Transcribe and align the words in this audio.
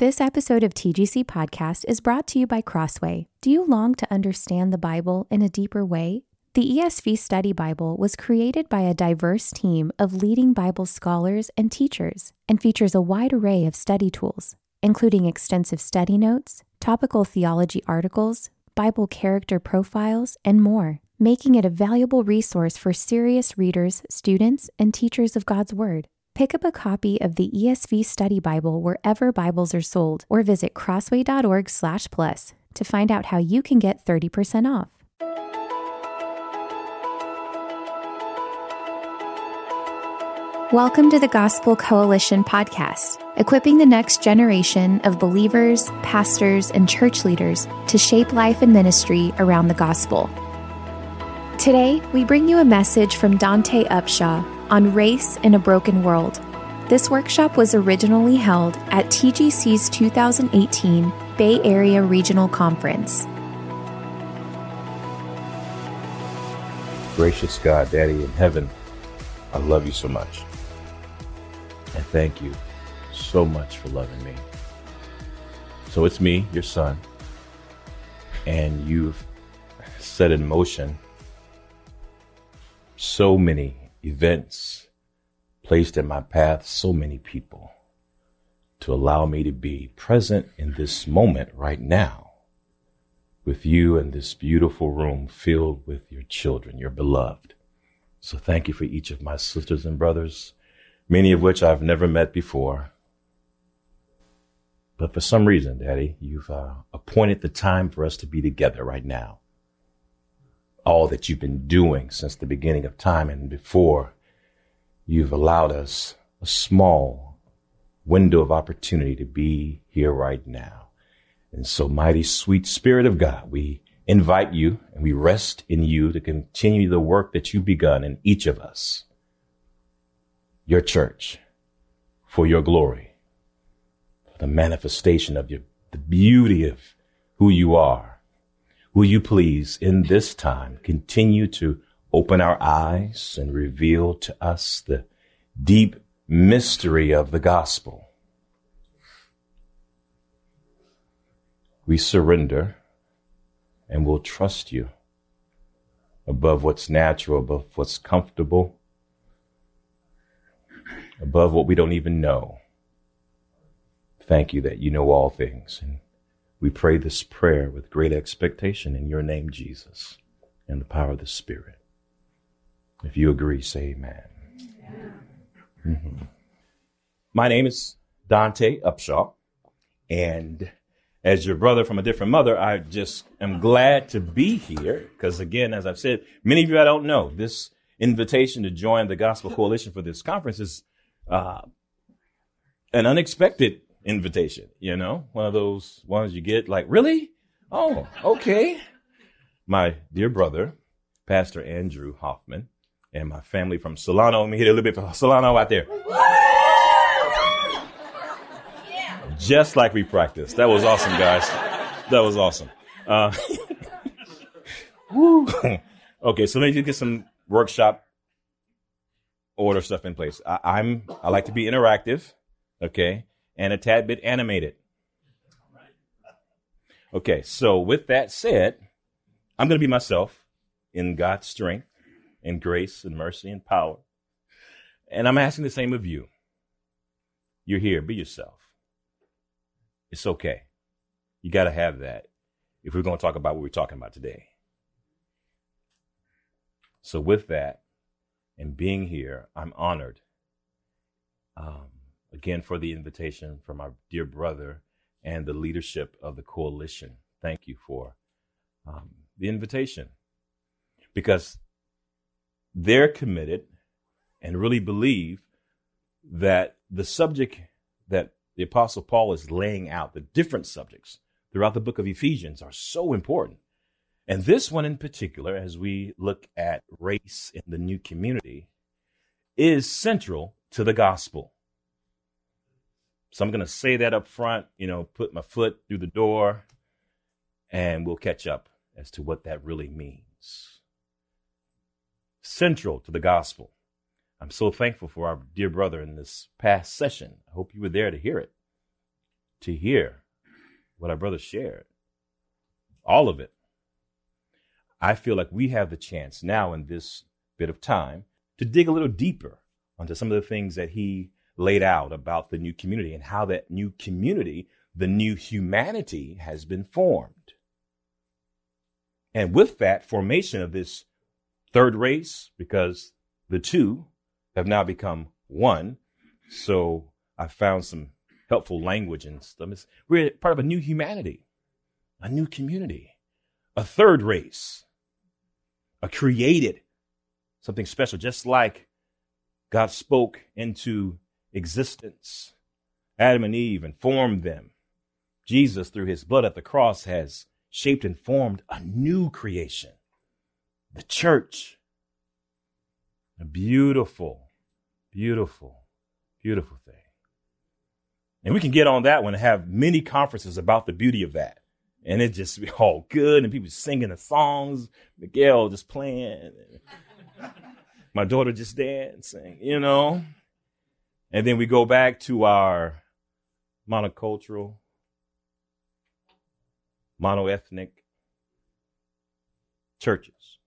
This 0.00 0.20
episode 0.20 0.64
of 0.64 0.74
TGC 0.74 1.24
Podcast 1.24 1.84
is 1.86 2.00
brought 2.00 2.26
to 2.26 2.40
you 2.40 2.48
by 2.48 2.62
Crossway. 2.62 3.28
Do 3.40 3.48
you 3.48 3.64
long 3.64 3.94
to 3.94 4.12
understand 4.12 4.72
the 4.72 4.76
Bible 4.76 5.28
in 5.30 5.40
a 5.40 5.48
deeper 5.48 5.84
way? 5.84 6.24
The 6.54 6.68
ESV 6.68 7.16
Study 7.16 7.52
Bible 7.52 7.96
was 7.96 8.16
created 8.16 8.68
by 8.68 8.80
a 8.80 8.92
diverse 8.92 9.52
team 9.52 9.92
of 9.96 10.12
leading 10.12 10.52
Bible 10.52 10.84
scholars 10.84 11.48
and 11.56 11.70
teachers 11.70 12.32
and 12.48 12.60
features 12.60 12.96
a 12.96 13.00
wide 13.00 13.32
array 13.32 13.66
of 13.66 13.76
study 13.76 14.10
tools, 14.10 14.56
including 14.82 15.26
extensive 15.26 15.80
study 15.80 16.18
notes, 16.18 16.64
topical 16.80 17.24
theology 17.24 17.80
articles, 17.86 18.50
Bible 18.74 19.06
character 19.06 19.60
profiles, 19.60 20.36
and 20.44 20.60
more, 20.60 20.98
making 21.20 21.54
it 21.54 21.64
a 21.64 21.70
valuable 21.70 22.24
resource 22.24 22.76
for 22.76 22.92
serious 22.92 23.56
readers, 23.56 24.02
students, 24.10 24.68
and 24.76 24.92
teachers 24.92 25.36
of 25.36 25.46
God's 25.46 25.72
Word. 25.72 26.08
Pick 26.34 26.52
up 26.52 26.64
a 26.64 26.72
copy 26.72 27.20
of 27.20 27.36
the 27.36 27.48
ESV 27.54 28.04
Study 28.04 28.40
Bible 28.40 28.82
wherever 28.82 29.30
Bibles 29.30 29.72
are 29.72 29.80
sold 29.80 30.24
or 30.28 30.42
visit 30.42 30.74
crossway.org/plus 30.74 32.54
to 32.74 32.84
find 32.84 33.12
out 33.12 33.26
how 33.26 33.38
you 33.38 33.62
can 33.62 33.78
get 33.78 34.04
30% 34.04 34.66
off. 34.66 34.88
Welcome 40.72 41.08
to 41.12 41.20
the 41.20 41.30
Gospel 41.30 41.76
Coalition 41.76 42.42
podcast, 42.42 43.20
equipping 43.36 43.78
the 43.78 43.86
next 43.86 44.20
generation 44.20 45.00
of 45.02 45.20
believers, 45.20 45.88
pastors, 46.02 46.72
and 46.72 46.88
church 46.88 47.24
leaders 47.24 47.68
to 47.86 47.96
shape 47.96 48.32
life 48.32 48.60
and 48.60 48.72
ministry 48.72 49.32
around 49.38 49.68
the 49.68 49.74
gospel. 49.74 50.28
Today, 51.60 52.02
we 52.12 52.24
bring 52.24 52.48
you 52.48 52.58
a 52.58 52.64
message 52.64 53.14
from 53.14 53.38
Dante 53.38 53.84
Upshaw 53.84 54.44
on 54.70 54.92
race 54.92 55.36
in 55.38 55.54
a 55.54 55.58
broken 55.58 56.02
world. 56.02 56.40
This 56.88 57.10
workshop 57.10 57.56
was 57.56 57.74
originally 57.74 58.36
held 58.36 58.76
at 58.88 59.06
TGC's 59.06 59.88
2018 59.88 61.12
Bay 61.36 61.60
Area 61.62 62.02
Regional 62.02 62.48
Conference. 62.48 63.26
Gracious 67.16 67.58
God, 67.58 67.90
Daddy 67.90 68.22
in 68.22 68.30
heaven, 68.32 68.68
I 69.52 69.58
love 69.58 69.86
you 69.86 69.92
so 69.92 70.08
much. 70.08 70.42
And 71.94 72.04
thank 72.06 72.42
you 72.42 72.52
so 73.12 73.44
much 73.44 73.78
for 73.78 73.88
loving 73.88 74.22
me. 74.24 74.34
So 75.90 76.04
it's 76.04 76.20
me, 76.20 76.46
your 76.52 76.64
son, 76.64 76.98
and 78.46 78.86
you've 78.86 79.24
set 79.98 80.32
in 80.32 80.46
motion 80.46 80.98
so 82.96 83.38
many 83.38 83.76
events 84.04 84.88
placed 85.62 85.96
in 85.96 86.06
my 86.06 86.20
path, 86.20 86.66
so 86.66 86.92
many 86.92 87.18
people 87.18 87.72
to 88.80 88.92
allow 88.92 89.24
me 89.24 89.42
to 89.42 89.52
be 89.52 89.90
present 89.96 90.46
in 90.58 90.74
this 90.74 91.06
moment 91.06 91.48
right 91.54 91.80
now 91.80 92.32
with 93.44 93.64
you 93.64 93.96
in 93.96 94.10
this 94.10 94.34
beautiful 94.34 94.90
room 94.90 95.26
filled 95.26 95.86
with 95.86 96.10
your 96.10 96.22
children, 96.22 96.78
your 96.78 96.90
beloved. 96.90 97.54
So 98.20 98.38
thank 98.38 98.68
you 98.68 98.74
for 98.74 98.84
each 98.84 99.10
of 99.10 99.22
my 99.22 99.36
sisters 99.36 99.84
and 99.84 99.98
brothers, 99.98 100.54
many 101.08 101.32
of 101.32 101.42
which 101.42 101.62
I've 101.62 101.82
never 101.82 102.08
met 102.08 102.32
before. 102.32 102.92
But 104.96 105.12
for 105.12 105.20
some 105.20 105.46
reason, 105.46 105.78
Daddy, 105.78 106.16
you've 106.20 106.50
uh, 106.50 106.74
appointed 106.92 107.40
the 107.40 107.48
time 107.48 107.90
for 107.90 108.04
us 108.04 108.16
to 108.18 108.26
be 108.26 108.40
together 108.40 108.84
right 108.84 109.04
now 109.04 109.40
all 110.84 111.08
that 111.08 111.28
you've 111.28 111.40
been 111.40 111.66
doing 111.66 112.10
since 112.10 112.34
the 112.34 112.46
beginning 112.46 112.84
of 112.84 112.98
time 112.98 113.30
and 113.30 113.48
before 113.48 114.14
you've 115.06 115.32
allowed 115.32 115.72
us 115.72 116.14
a 116.40 116.46
small 116.46 117.38
window 118.04 118.40
of 118.40 118.52
opportunity 118.52 119.16
to 119.16 119.24
be 119.24 119.80
here 119.88 120.12
right 120.12 120.46
now. 120.46 120.88
And 121.52 121.66
so, 121.66 121.88
mighty 121.88 122.22
sweet 122.22 122.66
spirit 122.66 123.06
of 123.06 123.18
God, 123.18 123.50
we 123.50 123.80
invite 124.06 124.52
you 124.52 124.80
and 124.92 125.02
we 125.02 125.12
rest 125.12 125.64
in 125.68 125.82
you 125.82 126.12
to 126.12 126.20
continue 126.20 126.88
the 126.88 127.00
work 127.00 127.32
that 127.32 127.54
you've 127.54 127.64
begun 127.64 128.04
in 128.04 128.18
each 128.22 128.46
of 128.46 128.58
us, 128.58 129.04
your 130.66 130.80
church, 130.80 131.38
for 132.26 132.46
your 132.46 132.60
glory, 132.60 133.12
for 134.30 134.38
the 134.38 134.46
manifestation 134.46 135.36
of 135.36 135.50
your, 135.50 135.60
the 135.92 135.98
beauty 135.98 136.68
of 136.68 136.80
who 137.36 137.48
you 137.48 137.74
are 137.74 138.13
Will 138.94 139.04
you 139.04 139.20
please, 139.20 139.76
in 139.80 140.04
this 140.04 140.36
time, 140.36 140.78
continue 140.84 141.48
to 141.48 141.80
open 142.12 142.40
our 142.40 142.56
eyes 142.62 143.36
and 143.36 143.52
reveal 143.52 144.14
to 144.14 144.36
us 144.40 144.80
the 144.80 145.04
deep 145.60 145.96
mystery 146.28 147.12
of 147.12 147.32
the 147.32 147.40
gospel? 147.40 148.10
We 151.86 151.98
surrender 151.98 152.76
and 153.88 154.06
we'll 154.06 154.20
trust 154.20 154.70
you 154.70 154.90
above 156.24 156.62
what's 156.62 156.88
natural, 156.88 157.40
above 157.40 157.66
what's 157.74 157.98
comfortable, 157.98 158.76
above 161.20 161.52
what 161.52 161.66
we 161.66 161.74
don't 161.74 161.92
even 161.92 162.20
know. 162.20 162.58
Thank 164.22 164.54
you 164.54 164.60
that 164.62 164.78
you 164.78 164.92
know 164.92 165.10
all 165.10 165.30
things. 165.30 165.80
And 165.82 165.98
we 166.64 166.70
pray 166.70 166.96
this 166.96 167.22
prayer 167.22 167.68
with 167.68 167.90
great 167.90 168.10
expectation 168.10 168.96
in 168.96 169.06
your 169.06 169.22
name, 169.22 169.50
Jesus, 169.50 170.16
and 170.66 170.80
the 170.80 170.86
power 170.86 171.10
of 171.10 171.18
the 171.18 171.26
Spirit. 171.26 171.74
If 173.04 173.18
you 173.18 173.28
agree, 173.28 173.60
say 173.60 173.90
amen. 173.90 174.22
Mm-hmm. 175.86 176.24
My 177.34 177.48
name 177.48 177.66
is 177.66 177.96
Dante 178.30 178.80
Upshaw, 178.80 179.34
and 180.08 180.72
as 181.22 181.44
your 181.44 181.56
brother 181.56 181.84
from 181.84 181.98
a 181.98 182.02
different 182.02 182.30
mother, 182.30 182.58
I 182.58 182.78
just 182.78 183.26
am 183.42 183.60
glad 183.60 184.08
to 184.08 184.20
be 184.20 184.56
here 184.56 185.10
because, 185.14 185.40
again, 185.40 185.74
as 185.74 185.84
I've 185.84 185.98
said, 185.98 186.22
many 186.44 186.64
of 186.64 186.70
you 186.70 186.80
I 186.80 186.84
don't 186.84 187.04
know, 187.04 187.28
this 187.28 187.72
invitation 188.00 188.62
to 188.62 188.70
join 188.70 189.08
the 189.08 189.16
Gospel 189.16 189.50
Coalition 189.50 189.92
for 189.92 190.00
this 190.00 190.22
conference 190.22 190.60
is 190.60 190.82
uh, 191.28 191.60
an 192.94 193.04
unexpected 193.04 193.82
invitation, 194.04 194.68
you 194.78 194.96
know, 194.96 195.26
one 195.32 195.46
of 195.46 195.52
those 195.52 196.02
ones 196.06 196.34
you 196.34 196.40
get 196.40 196.68
like, 196.68 196.86
really? 196.88 197.30
Oh, 197.72 198.06
okay. 198.22 198.80
My 199.66 199.96
dear 200.12 200.28
brother, 200.28 200.74
Pastor 201.26 201.64
Andrew 201.64 202.14
Hoffman, 202.20 202.68
and 203.12 203.28
my 203.28 203.40
family 203.40 203.78
from 203.78 203.96
Solano. 203.96 204.42
Let 204.42 204.50
me 204.50 204.58
hit 204.58 204.66
a 204.66 204.72
little 204.72 204.82
bit 204.82 204.94
for 204.94 205.12
Solano 205.14 205.56
out 205.56 205.68
there. 205.68 205.86
Just 209.38 209.76
like 209.76 209.94
we 209.94 210.02
practiced. 210.02 210.56
That 210.56 210.68
was 210.68 210.84
awesome, 210.84 211.12
guys. 211.12 211.48
That 212.10 212.20
was 212.20 212.36
awesome. 212.36 212.70
Uh, 213.06 213.32
okay, 216.22 216.46
so 216.46 216.58
let 216.60 216.74
me 216.74 216.82
get 216.82 216.96
some 216.96 217.24
workshop 217.48 218.06
order 219.56 219.80
stuff 219.80 220.04
in 220.04 220.14
place. 220.14 220.40
I, 220.44 220.58
I'm 220.64 221.04
I 221.22 221.30
like 221.30 221.46
to 221.46 221.52
be 221.52 221.64
interactive. 221.64 222.32
Okay, 222.82 223.24
and 223.56 223.72
a 223.72 223.78
tad 223.78 224.06
bit 224.06 224.20
animated. 224.22 224.74
Okay, 227.12 227.42
so 227.42 227.78
with 227.78 228.08
that 228.08 228.32
said, 228.32 228.76
I'm 229.58 229.68
going 229.68 229.78
to 229.78 229.86
be 229.86 229.90
myself 229.90 230.44
in 230.92 231.14
God's 231.14 231.46
strength 231.46 231.86
and 232.42 232.60
grace 232.60 233.04
and 233.04 233.16
mercy 233.16 233.50
and 233.50 233.64
power. 233.64 233.98
And 235.10 235.28
I'm 235.28 235.38
asking 235.38 235.64
the 235.64 235.70
same 235.70 235.92
of 235.92 236.04
you. 236.04 236.26
You're 237.64 237.78
here, 237.78 238.02
be 238.02 238.16
yourself. 238.16 238.68
It's 240.10 240.26
okay. 240.26 240.62
You 241.40 241.50
got 241.50 241.64
to 241.64 241.70
have 241.70 242.00
that 242.00 242.26
if 242.82 242.94
we're 242.94 243.02
going 243.02 243.16
to 243.16 243.22
talk 243.22 243.36
about 243.36 243.54
what 243.54 243.62
we're 243.62 243.68
talking 243.68 243.98
about 243.98 244.12
today. 244.12 244.48
So, 247.00 247.20
with 247.20 247.48
that 247.48 247.82
and 248.58 248.76
being 248.76 249.08
here, 249.08 249.48
I'm 249.54 249.72
honored. 249.76 250.20
Um, 251.56 251.93
again 252.34 252.60
for 252.60 252.78
the 252.78 252.92
invitation 252.92 253.60
from 253.64 253.80
our 253.80 253.94
dear 254.10 254.24
brother 254.24 254.82
and 255.22 255.46
the 255.46 255.54
leadership 255.54 256.16
of 256.22 256.36
the 256.36 256.42
coalition. 256.42 257.16
Thank 257.40 257.66
you 257.66 257.76
for 257.86 258.16
um, 258.86 259.10
the 259.38 259.48
invitation 259.48 260.10
because 261.14 261.58
they're 262.74 263.08
committed 263.08 263.64
and 264.42 264.60
really 264.60 264.80
believe 264.80 265.42
that 266.22 266.76
the 266.90 267.04
subject 267.04 267.60
that 268.08 268.32
the 268.56 268.62
Apostle 268.62 269.02
Paul 269.02 269.32
is 269.32 269.50
laying 269.50 269.88
out, 269.88 270.12
the 270.12 270.20
different 270.20 270.66
subjects 270.66 271.18
throughout 271.52 271.74
the 271.74 271.80
book 271.80 271.98
of 271.98 272.06
Ephesians, 272.06 272.60
are 272.60 272.72
so 272.72 273.12
important. 273.12 273.58
And 274.26 274.44
this 274.44 274.70
one 274.70 274.84
in 274.84 274.96
particular, 274.96 275.56
as 275.56 275.78
we 275.78 276.14
look 276.18 276.46
at 276.56 276.82
race 276.98 277.50
in 277.54 277.62
the 277.66 277.78
new 277.78 277.98
community, 277.98 278.68
is 279.56 279.90
central 279.90 280.56
to 280.72 280.82
the 280.82 280.92
gospel. 280.92 281.53
So 283.34 283.44
I'm 283.44 283.50
going 283.50 283.58
to 283.58 283.66
say 283.66 283.96
that 283.96 284.14
up 284.14 284.28
front, 284.28 284.66
you 284.78 284.86
know, 284.86 285.08
put 285.12 285.34
my 285.34 285.42
foot 285.42 285.80
through 285.88 285.98
the 285.98 286.06
door, 286.06 286.66
and 287.68 288.06
we'll 288.06 288.14
catch 288.14 288.46
up 288.46 288.68
as 288.96 289.10
to 289.10 289.22
what 289.22 289.42
that 289.42 289.64
really 289.64 289.88
means. 289.88 290.78
Central 292.42 293.00
to 293.00 293.10
the 293.10 293.18
gospel. 293.18 293.72
I'm 294.40 294.52
so 294.52 294.70
thankful 294.70 295.08
for 295.08 295.26
our 295.26 295.40
dear 295.52 295.68
brother 295.68 296.00
in 296.00 296.14
this 296.14 296.46
past 296.58 296.96
session. 296.96 297.38
I 297.48 297.54
hope 297.54 297.74
you 297.74 297.80
were 297.80 297.88
there 297.88 298.12
to 298.12 298.18
hear 298.18 298.38
it, 298.38 298.52
to 299.62 299.74
hear 299.74 300.22
what 300.98 301.10
our 301.10 301.16
brother 301.16 301.38
shared. 301.38 301.86
All 303.04 303.28
of 303.28 303.40
it. 303.40 303.52
I 305.00 305.16
feel 305.16 305.34
like 305.34 305.48
we 305.50 305.70
have 305.70 305.90
the 305.90 305.96
chance 305.96 306.44
now 306.44 306.72
in 306.72 306.86
this 306.86 307.24
bit 307.58 307.68
of 307.68 307.80
time 307.80 308.26
to 308.58 308.64
dig 308.64 308.86
a 308.86 308.92
little 308.92 309.08
deeper 309.08 309.58
onto 309.98 310.14
some 310.14 310.30
of 310.30 310.40
the 310.40 310.48
things 310.48 310.76
that 310.76 310.90
he 310.90 311.30
laid 311.56 311.82
out 311.82 312.12
about 312.12 312.50
the 312.50 312.58
new 312.58 312.72
community 312.72 313.14
and 313.14 313.24
how 313.24 313.44
that 313.46 313.70
new 313.70 313.92
community, 313.98 314.68
the 314.94 315.06
new 315.06 315.34
humanity, 315.34 316.36
has 316.40 316.64
been 316.64 316.84
formed. 316.84 317.52
And 319.34 319.54
with 319.54 319.78
that 319.78 320.08
formation 320.08 320.62
of 320.62 320.72
this 320.72 321.04
third 321.72 321.94
race, 321.96 322.50
because 322.56 323.12
the 323.48 323.58
two 323.58 324.06
have 324.54 324.66
now 324.66 324.84
become 324.84 325.28
one, 325.48 325.98
so 326.48 327.10
I 327.36 327.48
found 327.48 327.84
some 327.84 328.10
helpful 328.48 328.80
language 328.80 329.24
and 329.24 329.42
stuff. 329.42 329.86
We're 330.08 330.30
part 330.30 330.52
of 330.52 330.58
a 330.58 330.62
new 330.62 330.78
humanity, 330.78 331.46
a 332.20 332.28
new 332.28 332.46
community, 332.46 333.16
a 333.76 333.82
third 333.82 334.22
race 334.22 334.84
a 336.04 336.08
created 336.08 336.82
something 337.62 337.86
special, 337.86 338.18
just 338.18 338.44
like 338.44 338.88
God 339.70 339.90
spoke 339.90 340.38
into 340.54 341.18
existence 341.54 342.52
Adam 343.18 343.44
and 343.44 343.54
Eve 343.54 343.84
and 343.84 343.96
formed 343.96 344.42
them. 344.42 344.70
Jesus, 345.46 345.88
through 345.90 346.06
his 346.06 346.24
blood 346.24 346.44
at 346.44 346.54
the 346.54 346.62
cross, 346.62 347.04
has 347.04 347.46
shaped 347.70 348.04
and 348.04 348.18
formed 348.18 348.62
a 348.68 348.80
new 348.80 349.30
creation, 349.30 349.92
the 350.92 351.02
church. 351.02 351.78
A 353.40 353.44
beautiful, 353.44 354.50
beautiful, 355.10 355.86
beautiful 356.42 356.78
thing. 356.84 356.94
And 358.44 358.54
we 358.54 358.60
can 358.60 358.70
get 358.70 358.86
on 358.86 359.02
that 359.02 359.24
one 359.24 359.34
and 359.34 359.40
have 359.40 359.68
many 359.68 360.00
conferences 360.00 360.56
about 360.56 360.86
the 360.86 360.92
beauty 360.92 361.22
of 361.22 361.32
that 361.32 361.58
and 362.04 362.20
it 362.20 362.30
just 362.30 362.60
be 362.60 362.70
all 362.70 363.06
good 363.08 363.44
and 363.44 363.52
people 363.52 363.70
singing 363.70 364.10
the 364.10 364.16
songs, 364.16 364.88
Miguel 365.18 365.68
just 365.68 365.88
playing, 365.88 366.52
my 368.14 368.24
daughter 368.24 368.52
just 368.52 368.76
dancing, 368.76 369.58
you 369.60 369.80
know. 369.80 370.22
And 371.34 371.46
then 371.46 371.58
we 371.58 371.66
go 371.66 371.84
back 371.84 372.20
to 372.20 372.44
our 372.44 373.02
monocultural, 373.90 374.76
monoethnic 377.20 377.90
churches. 380.00 380.58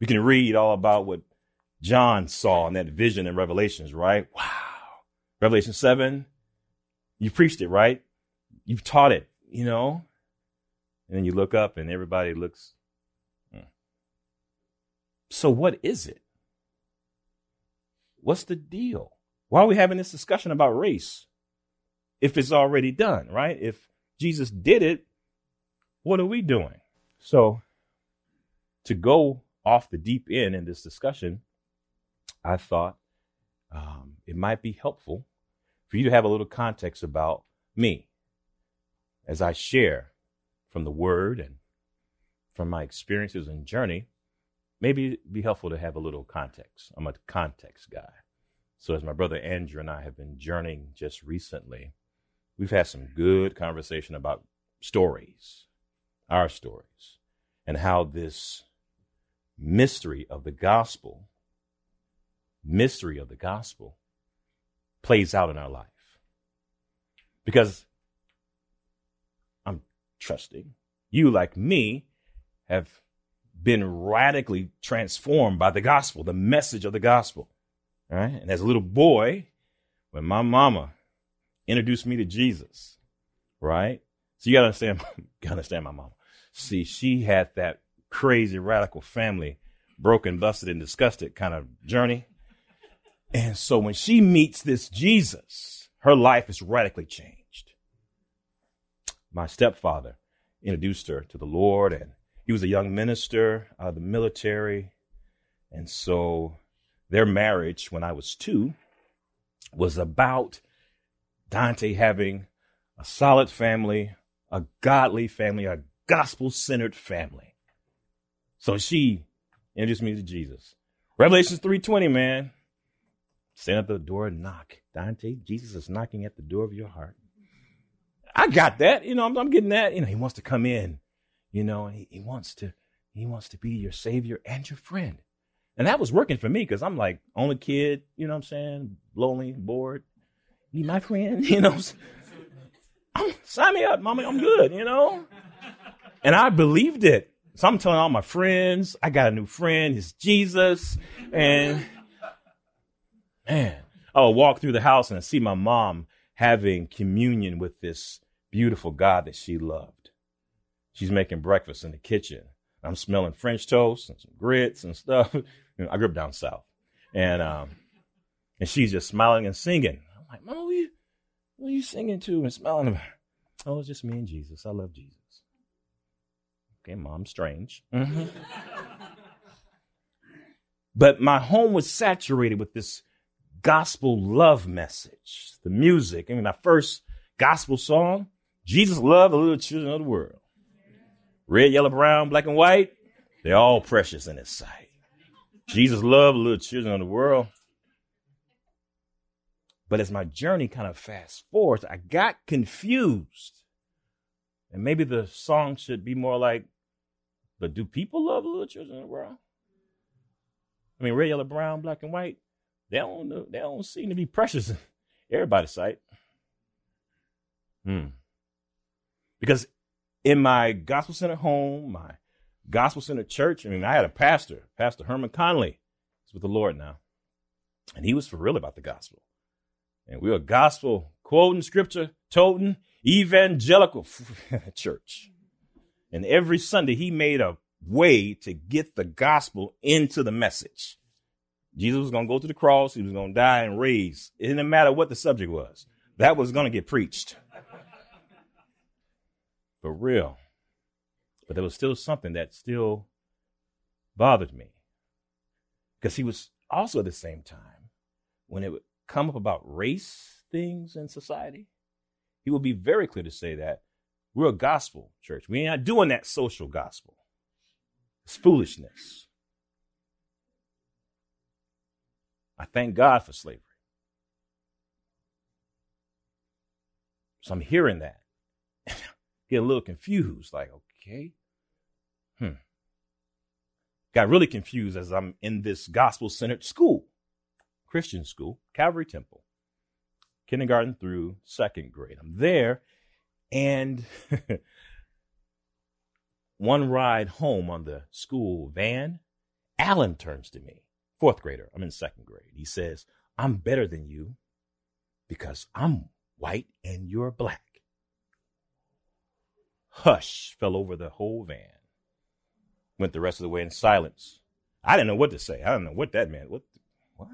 We 0.00 0.06
can 0.06 0.22
read 0.22 0.54
all 0.54 0.74
about 0.74 1.06
what 1.06 1.22
John 1.80 2.28
saw 2.28 2.66
in 2.66 2.74
that 2.74 2.88
vision 2.88 3.26
in 3.26 3.36
Revelations, 3.36 3.94
right? 3.94 4.26
Wow. 4.36 4.50
Revelation 5.40 5.72
7, 5.72 6.26
you 7.18 7.30
preached 7.30 7.62
it, 7.62 7.68
right? 7.68 8.02
You've 8.66 8.84
taught 8.84 9.12
it 9.12 9.28
you 9.54 9.64
know? 9.64 10.02
And 11.08 11.16
then 11.16 11.24
you 11.24 11.32
look 11.32 11.54
up 11.54 11.78
and 11.78 11.90
everybody 11.90 12.34
looks. 12.34 12.74
Hmm. 13.52 13.68
So, 15.30 15.48
what 15.48 15.78
is 15.82 16.06
it? 16.06 16.20
What's 18.24 18.44
the 18.44 18.56
deal? 18.56 19.12
Why 19.50 19.60
are 19.60 19.66
we 19.66 19.76
having 19.76 19.98
this 19.98 20.10
discussion 20.10 20.50
about 20.50 20.70
race 20.70 21.26
if 22.22 22.38
it's 22.38 22.52
already 22.52 22.90
done, 22.90 23.28
right? 23.30 23.56
If 23.60 23.88
Jesus 24.18 24.50
did 24.50 24.82
it, 24.82 25.06
what 26.02 26.20
are 26.20 26.26
we 26.26 26.40
doing? 26.40 26.80
So, 27.18 27.60
to 28.84 28.94
go 28.94 29.42
off 29.64 29.90
the 29.90 29.98
deep 29.98 30.28
end 30.30 30.54
in 30.54 30.64
this 30.64 30.82
discussion, 30.82 31.42
I 32.42 32.56
thought 32.56 32.96
um, 33.70 34.14
it 34.26 34.36
might 34.36 34.62
be 34.62 34.72
helpful 34.72 35.26
for 35.88 35.98
you 35.98 36.04
to 36.04 36.10
have 36.10 36.24
a 36.24 36.28
little 36.28 36.46
context 36.46 37.02
about 37.02 37.44
me 37.76 38.08
as 39.28 39.42
I 39.42 39.52
share 39.52 40.12
from 40.70 40.84
the 40.84 40.90
word 40.90 41.40
and 41.40 41.56
from 42.54 42.70
my 42.70 42.82
experiences 42.82 43.48
and 43.48 43.66
journey, 43.66 44.06
maybe 44.84 45.06
it'd 45.06 45.32
be 45.32 45.40
helpful 45.40 45.70
to 45.70 45.78
have 45.78 45.96
a 45.96 45.98
little 46.06 46.24
context. 46.24 46.92
I'm 46.94 47.06
a 47.06 47.14
context 47.26 47.88
guy. 47.88 48.12
So 48.78 48.94
as 48.94 49.02
my 49.02 49.14
brother 49.14 49.38
Andrew 49.38 49.80
and 49.80 49.88
I 49.88 50.02
have 50.02 50.14
been 50.14 50.38
journeying 50.38 50.88
just 50.92 51.22
recently, 51.22 51.94
we've 52.58 52.70
had 52.70 52.86
some 52.86 53.06
good 53.06 53.56
conversation 53.56 54.14
about 54.14 54.44
stories, 54.82 55.68
our 56.28 56.50
stories, 56.50 57.16
and 57.66 57.78
how 57.78 58.04
this 58.04 58.64
mystery 59.58 60.26
of 60.28 60.44
the 60.44 60.50
gospel, 60.50 61.30
mystery 62.62 63.16
of 63.16 63.30
the 63.30 63.36
gospel 63.36 63.96
plays 65.02 65.34
out 65.34 65.48
in 65.48 65.56
our 65.56 65.70
life. 65.70 66.18
Because 67.46 67.86
I'm 69.64 69.80
trusting. 70.20 70.74
You, 71.10 71.30
like 71.30 71.56
me, 71.56 72.04
have 72.68 73.00
been 73.64 74.02
radically 74.02 74.70
transformed 74.82 75.58
by 75.58 75.70
the 75.70 75.80
gospel, 75.80 76.22
the 76.22 76.32
message 76.32 76.84
of 76.84 76.92
the 76.92 77.00
gospel. 77.00 77.48
All 78.12 78.18
right. 78.18 78.40
And 78.40 78.50
as 78.50 78.60
a 78.60 78.66
little 78.66 78.82
boy, 78.82 79.46
when 80.10 80.24
my 80.24 80.42
mama 80.42 80.92
introduced 81.66 82.06
me 82.06 82.16
to 82.16 82.24
Jesus, 82.24 82.98
right? 83.60 84.00
So 84.38 84.50
you 84.50 84.56
gotta 84.56 84.66
understand, 84.66 85.02
you 85.16 85.24
gotta 85.40 85.54
understand 85.54 85.84
my 85.84 85.90
mama. 85.90 86.12
See, 86.52 86.84
she 86.84 87.22
had 87.22 87.50
that 87.56 87.80
crazy 88.10 88.58
radical 88.58 89.00
family, 89.00 89.58
broken, 89.98 90.38
busted, 90.38 90.68
and 90.68 90.78
disgusted 90.78 91.34
kind 91.34 91.54
of 91.54 91.66
journey. 91.84 92.26
And 93.32 93.56
so 93.56 93.78
when 93.78 93.94
she 93.94 94.20
meets 94.20 94.62
this 94.62 94.88
Jesus, 94.88 95.88
her 96.00 96.14
life 96.14 96.48
is 96.48 96.62
radically 96.62 97.06
changed 97.06 97.44
my 99.34 99.46
stepfather 99.46 100.16
introduced 100.62 101.08
her 101.08 101.20
to 101.22 101.36
the 101.36 101.44
Lord, 101.44 101.92
and 101.92 102.12
he 102.44 102.52
was 102.52 102.62
a 102.62 102.68
young 102.68 102.94
minister 102.94 103.68
out 103.78 103.88
of 103.88 103.94
the 103.94 104.00
military. 104.00 104.92
And 105.72 105.88
so 105.88 106.58
their 107.10 107.26
marriage, 107.26 107.90
when 107.90 108.04
I 108.04 108.12
was 108.12 108.34
two, 108.34 108.74
was 109.72 109.98
about 109.98 110.60
Dante 111.48 111.94
having 111.94 112.46
a 112.98 113.04
solid 113.04 113.50
family, 113.50 114.14
a 114.50 114.64
godly 114.80 115.26
family, 115.26 115.64
a 115.64 115.80
gospel 116.06 116.50
centered 116.50 116.94
family. 116.94 117.54
So 118.58 118.78
she 118.78 119.24
introduced 119.74 120.02
me 120.02 120.14
to 120.14 120.22
Jesus. 120.22 120.74
Revelations 121.18 121.60
3:20, 121.60 122.08
man. 122.08 122.52
Stand 123.54 123.78
at 123.78 123.86
the 123.86 123.98
door 123.98 124.26
and 124.26 124.42
knock. 124.42 124.78
Dante, 124.94 125.36
Jesus 125.36 125.74
is 125.74 125.88
knocking 125.88 126.24
at 126.24 126.36
the 126.36 126.42
door 126.42 126.64
of 126.64 126.72
your 126.72 126.88
heart. 126.88 127.16
I 128.34 128.48
got 128.48 128.78
that. 128.78 129.04
You 129.04 129.14
know, 129.14 129.24
I'm, 129.24 129.36
I'm, 129.36 129.50
getting 129.50 129.68
that. 129.68 129.94
You 129.94 130.00
know, 130.00 130.06
he 130.08 130.16
wants 130.16 130.34
to 130.34 130.42
come 130.42 130.66
in. 130.66 130.98
You 131.54 131.62
know, 131.62 131.86
he, 131.86 132.08
he 132.10 132.20
wants 132.20 132.52
to 132.56 132.72
he 133.12 133.26
wants 133.26 133.48
to 133.50 133.56
be 133.56 133.70
your 133.70 133.92
savior 133.92 134.40
and 134.44 134.68
your 134.68 134.76
friend. 134.76 135.18
And 135.76 135.86
that 135.86 136.00
was 136.00 136.12
working 136.12 136.36
for 136.36 136.48
me 136.48 136.62
because 136.62 136.82
I'm 136.82 136.96
like 136.96 137.20
only 137.36 137.54
kid. 137.54 138.02
You 138.16 138.26
know 138.26 138.32
what 138.32 138.38
I'm 138.38 138.42
saying? 138.42 138.96
Lonely, 139.14 139.52
bored. 139.52 140.02
Be 140.72 140.82
my 140.82 140.98
friend. 140.98 141.48
You 141.48 141.60
know. 141.60 141.78
I'm, 143.14 143.32
sign 143.44 143.74
me 143.74 143.84
up, 143.84 144.02
mama. 144.02 144.24
I'm 144.26 144.40
good. 144.40 144.72
You 144.72 144.84
know. 144.84 145.26
And 146.24 146.34
I 146.34 146.50
believed 146.50 147.04
it. 147.04 147.30
So 147.54 147.68
I'm 147.68 147.78
telling 147.78 147.98
all 147.98 148.08
my 148.08 148.20
friends, 148.20 148.96
I 149.00 149.10
got 149.10 149.28
a 149.28 149.30
new 149.30 149.46
friend. 149.46 149.96
It's 149.96 150.10
Jesus. 150.10 150.98
And 151.32 151.86
man, 153.48 153.76
I 154.12 154.22
would 154.22 154.30
walk 154.30 154.58
through 154.58 154.72
the 154.72 154.80
house 154.80 155.08
and 155.12 155.18
I 155.18 155.20
see 155.20 155.38
my 155.38 155.54
mom 155.54 156.08
having 156.34 156.88
communion 156.88 157.60
with 157.60 157.80
this 157.80 158.18
beautiful 158.50 158.90
God 158.90 159.26
that 159.26 159.36
she 159.36 159.56
loved. 159.56 160.03
She's 160.94 161.10
making 161.10 161.40
breakfast 161.40 161.84
in 161.84 161.90
the 161.90 161.98
kitchen. 161.98 162.44
I'm 162.82 162.96
smelling 162.96 163.32
French 163.32 163.66
toast 163.66 164.08
and 164.08 164.18
some 164.18 164.32
grits 164.38 164.84
and 164.84 164.96
stuff. 164.96 165.34
You 165.76 165.86
know, 165.86 165.90
I 165.90 165.96
grew 165.96 166.06
up 166.06 166.14
down 166.14 166.32
south. 166.32 166.62
And 167.12 167.42
um, 167.42 167.70
And 168.60 168.68
she's 168.68 168.92
just 168.92 169.08
smiling 169.08 169.44
and 169.44 169.56
singing. 169.56 170.02
I'm 170.16 170.26
like, 170.30 170.44
Mom, 170.44 170.70
you, 170.70 170.90
what 171.56 171.68
are 171.68 171.72
you 171.72 171.82
singing 171.82 172.20
to 172.20 172.42
and 172.42 172.52
smiling 172.52 172.88
about? 172.88 173.02
Oh, 173.66 173.78
it's 173.78 173.88
just 173.88 174.04
me 174.04 174.18
and 174.18 174.28
Jesus. 174.28 174.66
I 174.66 174.70
love 174.70 174.92
Jesus. 174.92 175.12
Okay, 176.82 176.94
mom, 176.94 177.26
strange. 177.26 177.82
Mm-hmm. 177.92 178.24
but 180.94 181.20
my 181.20 181.40
home 181.40 181.72
was 181.72 181.90
saturated 181.90 182.60
with 182.60 182.72
this 182.72 183.02
gospel 183.62 184.20
love 184.20 184.68
message. 184.68 185.52
The 185.64 185.70
music. 185.70 186.26
I 186.30 186.34
mean, 186.34 186.44
my 186.44 186.54
first 186.62 187.02
gospel 187.38 187.76
song, 187.76 188.28
Jesus 188.64 188.98
loved 188.98 189.34
the 189.34 189.38
little 189.38 189.56
children 189.56 189.92
of 189.92 190.00
the 190.00 190.08
world. 190.08 190.38
Red, 191.46 191.72
yellow, 191.72 191.90
brown, 191.90 192.30
black, 192.30 192.46
and 192.46 192.56
white, 192.56 192.92
they're 193.42 193.56
all 193.56 193.80
precious 193.80 194.26
in 194.26 194.36
his 194.36 194.48
sight. 194.48 194.88
Jesus 195.68 196.02
loved 196.02 196.38
little 196.38 196.58
children 196.58 196.94
of 196.94 197.00
the 197.00 197.06
world. 197.06 197.48
But 199.88 200.00
as 200.00 200.10
my 200.10 200.24
journey 200.24 200.68
kind 200.68 200.88
of 200.88 200.96
fast 200.96 201.44
forwards, 201.50 201.84
I 201.84 201.98
got 201.98 202.36
confused. 202.46 203.62
And 204.72 204.82
maybe 204.82 205.04
the 205.04 205.26
song 205.26 205.76
should 205.76 206.04
be 206.04 206.14
more 206.14 206.38
like, 206.38 206.64
but 207.60 207.74
do 207.74 207.84
people 207.84 208.26
love 208.26 208.44
little 208.44 208.66
children 208.66 208.96
in 208.96 209.02
the 209.02 209.06
world? 209.06 209.36
I 211.00 211.04
mean, 211.04 211.12
red, 211.12 211.28
yellow, 211.28 211.44
brown, 211.44 211.80
black, 211.80 212.02
and 212.02 212.12
white, 212.12 212.38
they 212.90 212.98
don't, 212.98 213.50
they 213.52 213.58
don't 213.58 213.84
seem 213.84 214.08
to 214.08 214.14
be 214.14 214.26
precious 214.26 214.70
in 214.70 214.76
everybody's 215.30 215.70
sight. 215.70 215.98
Hmm. 217.84 218.06
Because 219.40 219.66
in 220.24 220.40
my 220.40 220.72
gospel 220.72 221.14
center 221.14 221.36
home, 221.36 221.92
my 221.92 222.12
gospel 222.68 223.02
center 223.02 223.22
church, 223.22 223.64
I 223.64 223.68
mean, 223.68 223.84
I 223.84 223.94
had 223.94 224.04
a 224.04 224.10
pastor, 224.10 224.68
Pastor 224.76 225.04
Herman 225.04 225.30
Conley. 225.30 225.78
He's 226.24 226.32
with 226.32 226.42
the 226.42 226.48
Lord 226.48 226.76
now. 226.76 226.98
And 227.94 228.04
he 228.04 228.14
was 228.14 228.26
for 228.26 228.38
real 228.38 228.56
about 228.56 228.74
the 228.74 228.80
gospel. 228.80 229.22
And 230.08 230.20
we 230.20 230.30
were 230.30 230.38
gospel 230.38 231.12
quoting 231.22 231.62
scripture, 231.62 232.10
toting, 232.30 232.76
evangelical 233.06 234.06
church. 234.74 235.30
And 236.10 236.24
every 236.24 236.58
Sunday 236.58 236.94
he 236.94 237.10
made 237.10 237.40
a 237.40 237.58
way 237.86 238.34
to 238.34 238.54
get 238.54 238.96
the 238.96 239.04
gospel 239.04 239.74
into 239.82 240.22
the 240.22 240.32
message. 240.32 240.98
Jesus 241.76 241.98
was 241.98 242.10
going 242.10 242.26
to 242.26 242.32
go 242.32 242.38
to 242.38 242.46
the 242.46 242.54
cross. 242.54 242.94
He 242.94 243.02
was 243.02 243.12
going 243.12 243.34
to 243.34 243.40
die 243.40 243.62
and 243.62 243.78
raise. 243.78 244.30
It 244.38 244.48
didn't 244.48 244.68
matter 244.68 244.92
what 244.92 245.08
the 245.08 245.16
subject 245.16 245.50
was. 245.50 245.86
That 246.18 246.36
was 246.36 246.52
going 246.52 246.64
to 246.64 246.70
get 246.70 246.86
preached 246.86 247.36
for 249.84 249.92
real. 249.92 250.38
But 251.46 251.56
there 251.56 251.62
was 251.62 251.74
still 251.74 251.94
something 251.94 252.32
that 252.32 252.54
still 252.54 253.06
bothered 254.16 254.54
me. 254.54 254.72
Because 256.00 256.16
he 256.16 256.22
was 256.24 256.48
also 256.70 257.00
at 257.00 257.04
the 257.04 257.12
same 257.12 257.42
time, 257.42 257.90
when 258.46 258.64
it 258.64 258.72
would 258.72 258.80
come 259.06 259.28
up 259.28 259.34
about 259.34 259.60
race 259.62 260.40
things 260.50 260.96
in 260.96 261.10
society, 261.10 261.66
he 262.46 262.50
would 262.50 262.62
be 262.62 262.72
very 262.72 263.06
clear 263.06 263.24
to 263.24 263.30
say 263.30 263.54
that 263.56 263.82
we're 264.32 264.48
a 264.48 264.52
gospel 264.52 265.12
church. 265.20 265.50
We're 265.50 265.68
not 265.68 265.84
doing 265.84 266.08
that 266.08 266.24
social 266.24 266.68
gospel. 266.68 267.16
It's 268.24 268.38
foolishness. 268.38 269.26
I 272.58 272.64
thank 272.64 272.94
God 272.94 273.22
for 273.22 273.34
slavery. 273.34 273.60
So 277.42 277.52
I'm 277.52 277.60
hearing 277.60 277.98
that 277.98 278.22
get 279.48 279.62
a 279.62 279.66
little 279.66 279.82
confused, 279.82 280.52
like, 280.52 280.70
okay, 281.02 281.32
hmm. 282.38 282.58
Got 284.14 284.28
really 284.28 284.46
confused 284.46 284.96
as 284.96 285.12
I'm 285.12 285.34
in 285.42 285.62
this 285.62 285.88
gospel 285.88 286.28
centered 286.28 286.62
school, 286.62 287.06
Christian 287.86 288.24
school, 288.24 288.60
Calvary 288.72 289.04
Temple, 289.04 289.42
kindergarten 290.46 290.94
through 290.94 291.36
second 291.44 291.90
grade. 291.90 292.18
I'm 292.20 292.36
there, 292.36 292.82
and 293.50 294.04
one 296.58 296.88
ride 296.88 297.28
home 297.28 297.68
on 297.68 297.84
the 297.84 298.04
school 298.10 298.68
van, 298.68 299.18
Alan 299.78 300.14
turns 300.14 300.48
to 300.50 300.60
me, 300.60 300.82
fourth 301.18 301.42
grader. 301.42 301.68
I'm 301.74 301.82
in 301.82 301.90
second 301.90 302.26
grade. 302.26 302.52
He 302.52 302.64
says, 302.64 303.06
I'm 303.36 303.56
better 303.56 303.86
than 303.86 304.06
you 304.06 304.36
because 305.28 305.66
I'm 305.74 306.10
white 306.36 306.66
and 306.84 307.08
you're 307.08 307.32
black. 307.32 307.62
Hush 309.98 310.56
fell 310.58 310.76
over 310.76 310.96
the 310.96 311.08
whole 311.08 311.44
van. 311.44 311.58
Went 312.98 313.12
the 313.12 313.20
rest 313.20 313.38
of 313.38 313.44
the 313.44 313.48
way 313.48 313.62
in 313.62 313.70
silence. 313.70 314.40
I 314.82 314.96
didn't 314.96 315.06
know 315.06 315.14
what 315.14 315.30
to 315.30 315.38
say. 315.38 315.62
I 315.62 315.70
don't 315.70 315.84
know 315.84 315.92
what 315.92 316.10
that 316.12 316.30
meant. 316.30 316.50
What? 316.50 316.62
What? 317.16 317.28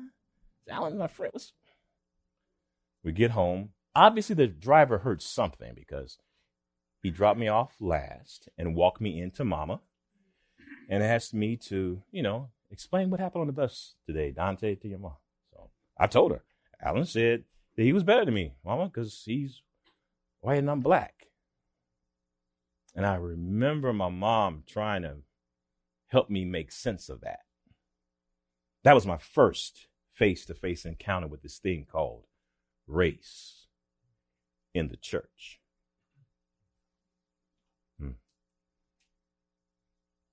Alan, 0.68 0.98
my 0.98 1.06
friend. 1.06 1.32
What's... 1.32 1.54
We 3.02 3.12
get 3.12 3.30
home. 3.30 3.70
Obviously, 3.96 4.34
the 4.34 4.46
driver 4.46 4.98
heard 4.98 5.22
something 5.22 5.72
because 5.74 6.18
he 7.02 7.10
dropped 7.10 7.40
me 7.40 7.48
off 7.48 7.72
last 7.80 8.50
and 8.58 8.76
walked 8.76 9.00
me 9.00 9.18
into 9.18 9.42
Mama 9.42 9.80
and 10.88 11.02
asked 11.02 11.32
me 11.32 11.56
to, 11.56 12.02
you 12.12 12.22
know, 12.22 12.50
explain 12.70 13.08
what 13.08 13.20
happened 13.20 13.40
on 13.40 13.46
the 13.46 13.54
bus 13.54 13.94
today, 14.06 14.32
Dante, 14.32 14.74
to 14.74 14.88
your 14.88 14.98
mom. 14.98 15.16
So 15.50 15.70
I 15.98 16.06
told 16.08 16.32
her. 16.32 16.42
Alan 16.84 17.06
said 17.06 17.44
that 17.76 17.82
he 17.82 17.94
was 17.94 18.04
better 18.04 18.26
than 18.26 18.34
me, 18.34 18.52
Mama, 18.64 18.84
because 18.84 19.22
he's 19.24 19.62
white 20.40 20.58
and 20.58 20.70
I'm 20.70 20.80
black. 20.80 21.26
And 22.94 23.06
I 23.06 23.14
remember 23.14 23.92
my 23.92 24.08
mom 24.08 24.64
trying 24.66 25.02
to 25.02 25.16
help 26.08 26.28
me 26.28 26.44
make 26.44 26.72
sense 26.72 27.08
of 27.08 27.20
that. 27.20 27.40
That 28.82 28.94
was 28.94 29.06
my 29.06 29.18
first 29.18 29.86
face 30.12 30.44
to 30.46 30.54
face 30.54 30.84
encounter 30.84 31.26
with 31.26 31.42
this 31.42 31.58
thing 31.58 31.86
called 31.90 32.24
race 32.86 33.66
in 34.74 34.88
the 34.88 34.96
church. 34.96 35.60
Hmm. 37.98 38.12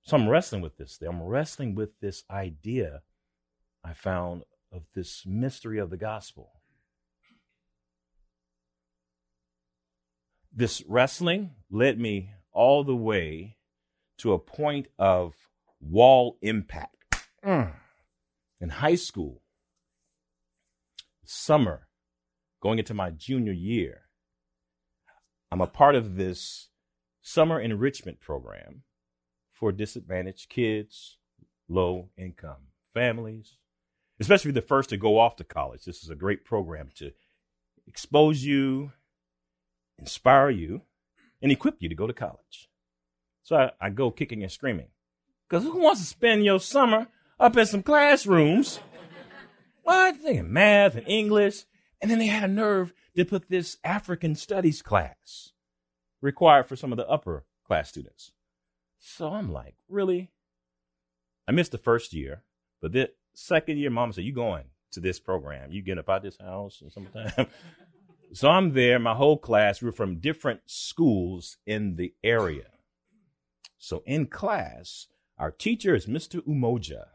So 0.02 0.16
I'm 0.16 0.28
wrestling 0.28 0.62
with 0.62 0.76
this. 0.76 0.98
I'm 1.00 1.22
wrestling 1.22 1.74
with 1.74 2.00
this 2.00 2.24
idea 2.30 3.02
I 3.84 3.92
found 3.92 4.42
of 4.72 4.82
this 4.94 5.24
mystery 5.26 5.78
of 5.78 5.90
the 5.90 5.96
gospel. 5.96 6.52
This 10.52 10.82
wrestling 10.88 11.52
led 11.70 12.00
me 12.00 12.30
all 12.58 12.82
the 12.82 12.96
way 12.96 13.56
to 14.18 14.32
a 14.32 14.38
point 14.38 14.88
of 14.98 15.32
wall 15.80 16.38
impact. 16.42 16.96
Mm. 17.44 17.72
In 18.60 18.68
high 18.68 18.96
school, 18.96 19.42
summer, 21.24 21.86
going 22.60 22.80
into 22.80 22.94
my 22.94 23.10
junior 23.10 23.52
year, 23.52 24.08
I'm 25.52 25.60
a 25.60 25.68
part 25.68 25.94
of 25.94 26.16
this 26.16 26.68
summer 27.22 27.60
enrichment 27.60 28.18
program 28.18 28.82
for 29.52 29.70
disadvantaged 29.70 30.48
kids, 30.48 31.16
low 31.68 32.08
income 32.18 32.72
families, 32.92 33.56
especially 34.18 34.50
the 34.50 34.62
first 34.62 34.90
to 34.90 34.96
go 34.96 35.20
off 35.20 35.36
to 35.36 35.44
college. 35.44 35.84
This 35.84 36.02
is 36.02 36.10
a 36.10 36.16
great 36.16 36.44
program 36.44 36.90
to 36.96 37.12
expose 37.86 38.42
you, 38.42 38.90
inspire 39.96 40.50
you, 40.50 40.82
and 41.42 41.52
equip 41.52 41.76
you 41.80 41.88
to 41.88 41.94
go 41.94 42.06
to 42.06 42.12
college. 42.12 42.68
So 43.42 43.56
I, 43.56 43.70
I 43.80 43.90
go 43.90 44.10
kicking 44.10 44.42
and 44.42 44.52
screaming. 44.52 44.88
Because 45.48 45.64
who 45.64 45.78
wants 45.78 46.00
to 46.00 46.06
spend 46.06 46.44
your 46.44 46.60
summer 46.60 47.08
up 47.40 47.56
in 47.56 47.66
some 47.66 47.82
classrooms? 47.82 48.80
What? 49.82 50.16
Thinking 50.16 50.52
math 50.52 50.96
and 50.96 51.08
English. 51.08 51.64
And 52.00 52.10
then 52.10 52.18
they 52.18 52.26
had 52.26 52.44
a 52.44 52.52
nerve 52.52 52.92
to 53.16 53.24
put 53.24 53.48
this 53.48 53.78
African 53.82 54.34
studies 54.34 54.82
class 54.82 55.52
required 56.20 56.66
for 56.66 56.76
some 56.76 56.92
of 56.92 56.98
the 56.98 57.08
upper 57.08 57.44
class 57.66 57.88
students. 57.88 58.32
So 58.98 59.32
I'm 59.32 59.50
like, 59.50 59.76
really? 59.88 60.30
I 61.48 61.52
missed 61.52 61.72
the 61.72 61.78
first 61.78 62.12
year, 62.12 62.42
but 62.82 62.92
the 62.92 63.10
second 63.32 63.78
year, 63.78 63.90
mom 63.90 64.12
said, 64.12 64.24
You 64.24 64.32
going 64.32 64.64
to 64.92 65.00
this 65.00 65.18
program. 65.18 65.72
You 65.72 65.82
get 65.82 65.98
up 65.98 66.08
out 66.08 66.22
this 66.22 66.38
house 66.38 66.80
and 66.82 66.92
sometime. 66.92 67.32
So 68.32 68.50
I'm 68.50 68.74
there, 68.74 68.98
my 68.98 69.14
whole 69.14 69.38
class, 69.38 69.80
we 69.80 69.88
are 69.88 69.92
from 69.92 70.20
different 70.20 70.60
schools 70.66 71.56
in 71.66 71.96
the 71.96 72.12
area. 72.22 72.66
So 73.78 74.02
in 74.04 74.26
class, 74.26 75.06
our 75.38 75.50
teacher 75.50 75.94
is 75.94 76.06
Mr. 76.06 76.46
Umoja. 76.46 77.06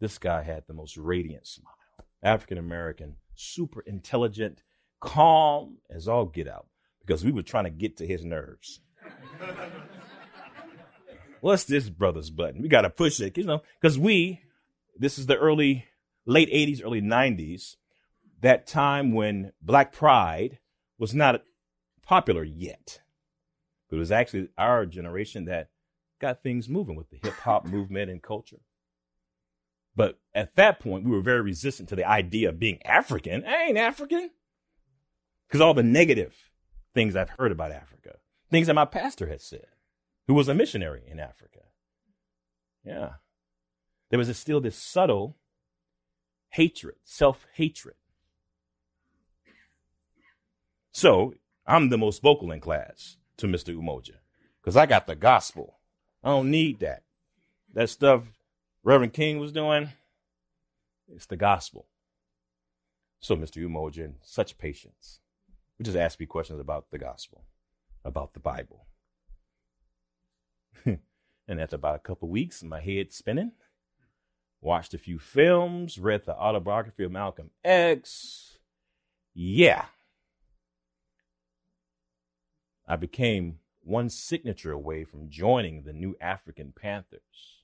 This 0.00 0.16
guy 0.16 0.42
had 0.42 0.64
the 0.66 0.74
most 0.74 0.96
radiant 0.96 1.46
smile. 1.46 1.74
African 2.22 2.56
American, 2.56 3.16
super 3.34 3.82
intelligent, 3.82 4.62
calm 5.00 5.78
as 5.90 6.08
all 6.08 6.24
get 6.24 6.48
out, 6.48 6.66
because 7.00 7.22
we 7.22 7.32
were 7.32 7.42
trying 7.42 7.64
to 7.64 7.70
get 7.70 7.98
to 7.98 8.06
his 8.06 8.24
nerves. 8.24 8.80
What's 11.40 11.64
this 11.64 11.90
brother's 11.90 12.30
button? 12.30 12.62
We 12.62 12.68
got 12.68 12.82
to 12.82 12.90
push 12.90 13.20
it, 13.20 13.36
you 13.36 13.44
know, 13.44 13.62
because 13.80 13.98
we, 13.98 14.40
this 14.96 15.18
is 15.18 15.26
the 15.26 15.36
early, 15.36 15.84
late 16.24 16.50
80s, 16.50 16.82
early 16.82 17.02
90s 17.02 17.76
that 18.40 18.66
time 18.66 19.12
when 19.12 19.52
Black 19.62 19.92
Pride 19.92 20.58
was 20.98 21.14
not 21.14 21.42
popular 22.02 22.44
yet. 22.44 23.00
But 23.88 23.96
it 23.96 24.00
was 24.00 24.12
actually 24.12 24.48
our 24.58 24.86
generation 24.86 25.44
that 25.46 25.70
got 26.20 26.42
things 26.42 26.68
moving 26.68 26.96
with 26.96 27.10
the 27.10 27.18
hip 27.22 27.34
hop 27.34 27.64
movement 27.66 28.10
and 28.10 28.22
culture. 28.22 28.60
But 29.94 30.18
at 30.34 30.56
that 30.56 30.78
point, 30.78 31.04
we 31.04 31.10
were 31.10 31.22
very 31.22 31.40
resistant 31.40 31.88
to 31.88 31.96
the 31.96 32.04
idea 32.04 32.50
of 32.50 32.58
being 32.58 32.84
African. 32.84 33.44
I 33.46 33.64
ain't 33.64 33.78
African. 33.78 34.30
Because 35.48 35.60
all 35.60 35.74
the 35.74 35.82
negative 35.82 36.34
things 36.92 37.16
I've 37.16 37.30
heard 37.30 37.52
about 37.52 37.72
Africa, 37.72 38.16
things 38.50 38.66
that 38.66 38.74
my 38.74 38.84
pastor 38.84 39.28
had 39.28 39.40
said, 39.40 39.66
who 40.26 40.34
was 40.34 40.48
a 40.48 40.54
missionary 40.54 41.02
in 41.06 41.18
Africa. 41.18 41.60
Yeah. 42.84 43.14
There 44.10 44.18
was 44.18 44.36
still 44.36 44.60
this 44.60 44.76
subtle 44.76 45.36
hatred, 46.50 46.96
self 47.04 47.46
hatred. 47.54 47.94
So 50.96 51.34
I'm 51.66 51.90
the 51.90 51.98
most 51.98 52.22
vocal 52.22 52.50
in 52.52 52.60
class 52.60 53.18
to 53.36 53.46
Mr. 53.46 53.76
Umoja 53.76 54.14
because 54.62 54.78
I 54.78 54.86
got 54.86 55.06
the 55.06 55.14
gospel. 55.14 55.76
I 56.24 56.30
don't 56.30 56.50
need 56.50 56.80
that. 56.80 57.02
That 57.74 57.90
stuff 57.90 58.22
Reverend 58.82 59.12
King 59.12 59.38
was 59.38 59.52
doing, 59.52 59.90
it's 61.06 61.26
the 61.26 61.36
gospel. 61.36 61.86
So, 63.20 63.36
Mr. 63.36 63.62
Umoja, 63.62 64.06
in 64.06 64.14
such 64.22 64.56
patience, 64.56 65.20
we 65.78 65.84
just 65.84 65.98
ask 65.98 66.18
me 66.18 66.24
questions 66.24 66.60
about 66.60 66.86
the 66.90 66.98
gospel, 66.98 67.44
about 68.02 68.32
the 68.32 68.40
Bible. 68.40 68.86
and 70.86 71.60
after 71.60 71.76
about 71.76 71.96
a 71.96 71.98
couple 71.98 72.30
weeks, 72.30 72.62
my 72.62 72.80
head 72.80 73.12
spinning, 73.12 73.52
watched 74.62 74.94
a 74.94 74.98
few 74.98 75.18
films, 75.18 75.98
read 75.98 76.24
the 76.24 76.34
autobiography 76.34 77.04
of 77.04 77.12
Malcolm 77.12 77.50
X. 77.62 78.56
Yeah. 79.34 79.84
I 82.86 82.96
became 82.96 83.58
one 83.82 84.08
signature 84.08 84.72
away 84.72 85.04
from 85.04 85.30
joining 85.30 85.82
the 85.82 85.92
new 85.92 86.16
African 86.20 86.72
Panthers. 86.72 87.62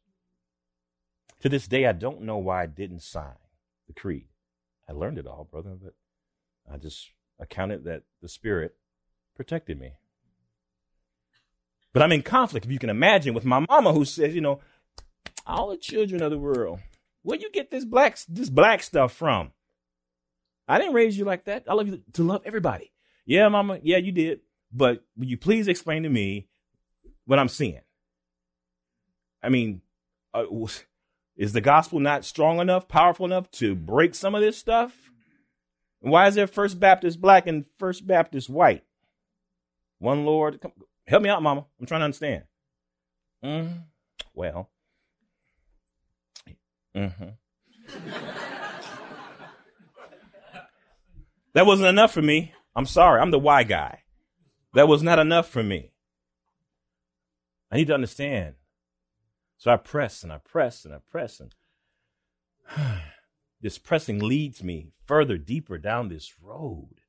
To 1.40 1.48
this 1.48 1.66
day, 1.66 1.86
I 1.86 1.92
don't 1.92 2.22
know 2.22 2.38
why 2.38 2.62
I 2.62 2.66
didn't 2.66 3.02
sign 3.02 3.34
the 3.86 3.92
creed. 3.92 4.28
I 4.88 4.92
learned 4.92 5.18
it 5.18 5.26
all, 5.26 5.48
brother, 5.50 5.76
but 5.82 5.94
I 6.72 6.76
just 6.76 7.10
accounted 7.38 7.84
that 7.84 8.02
the 8.20 8.28
Spirit 8.28 8.76
protected 9.34 9.78
me. 9.80 9.92
But 11.92 12.02
I'm 12.02 12.12
in 12.12 12.22
conflict, 12.22 12.64
if 12.64 12.72
you 12.72 12.78
can 12.78 12.90
imagine, 12.90 13.34
with 13.34 13.44
my 13.44 13.64
mama 13.68 13.92
who 13.92 14.04
says, 14.04 14.34
you 14.34 14.40
know, 14.40 14.60
all 15.46 15.68
the 15.68 15.76
children 15.76 16.22
of 16.22 16.30
the 16.30 16.38
world, 16.38 16.80
where 17.22 17.38
you 17.38 17.50
get 17.50 17.70
this 17.70 17.84
black 17.84 18.18
this 18.28 18.48
black 18.48 18.82
stuff 18.82 19.12
from? 19.12 19.52
I 20.68 20.78
didn't 20.78 20.94
raise 20.94 21.18
you 21.18 21.24
like 21.24 21.44
that. 21.44 21.64
I 21.68 21.74
love 21.74 21.88
you 21.88 22.02
to 22.12 22.22
love 22.22 22.42
everybody. 22.44 22.92
Yeah, 23.26 23.48
mama. 23.48 23.78
Yeah, 23.82 23.98
you 23.98 24.12
did. 24.12 24.40
But 24.72 25.04
will 25.16 25.26
you 25.26 25.36
please 25.36 25.68
explain 25.68 26.04
to 26.04 26.08
me 26.08 26.48
what 27.26 27.38
I'm 27.38 27.48
seeing? 27.48 27.80
I 29.42 29.48
mean, 29.48 29.82
uh, 30.32 30.44
is 31.36 31.52
the 31.52 31.60
gospel 31.60 32.00
not 32.00 32.24
strong 32.24 32.60
enough, 32.60 32.88
powerful 32.88 33.26
enough 33.26 33.50
to 33.52 33.74
break 33.74 34.14
some 34.14 34.34
of 34.34 34.40
this 34.40 34.58
stuff? 34.58 35.10
why 36.00 36.26
is 36.26 36.34
there 36.34 36.48
First 36.48 36.80
Baptist 36.80 37.20
black 37.20 37.46
and 37.46 37.64
First 37.78 38.06
Baptist 38.06 38.50
white? 38.50 38.82
One 40.00 40.24
Lord. 40.24 40.60
Come, 40.60 40.72
help 41.06 41.22
me 41.22 41.28
out, 41.28 41.42
mama. 41.42 41.64
I'm 41.78 41.86
trying 41.86 42.00
to 42.00 42.04
understand. 42.06 42.42
Mm, 43.44 43.82
well, 44.34 44.68
Mm-hmm. 46.96 47.28
that 51.54 51.66
wasn't 51.66 51.88
enough 51.88 52.12
for 52.12 52.22
me. 52.22 52.52
I'm 52.76 52.86
sorry. 52.86 53.20
I'm 53.20 53.30
the 53.30 53.38
why 53.38 53.62
guy. 53.62 54.01
That 54.74 54.88
was 54.88 55.02
not 55.02 55.18
enough 55.18 55.48
for 55.48 55.62
me. 55.62 55.92
I 57.70 57.76
need 57.76 57.88
to 57.88 57.94
understand. 57.94 58.54
So 59.58 59.70
I 59.70 59.76
press 59.76 60.22
and 60.22 60.32
I 60.32 60.38
press 60.38 60.84
and 60.84 60.94
I 60.94 60.98
press 61.10 61.40
and 61.40 61.54
this 63.60 63.78
pressing 63.78 64.18
leads 64.18 64.62
me 64.62 64.92
further 65.06 65.38
deeper 65.38 65.78
down 65.78 66.08
this 66.08 66.34
road. 66.40 67.00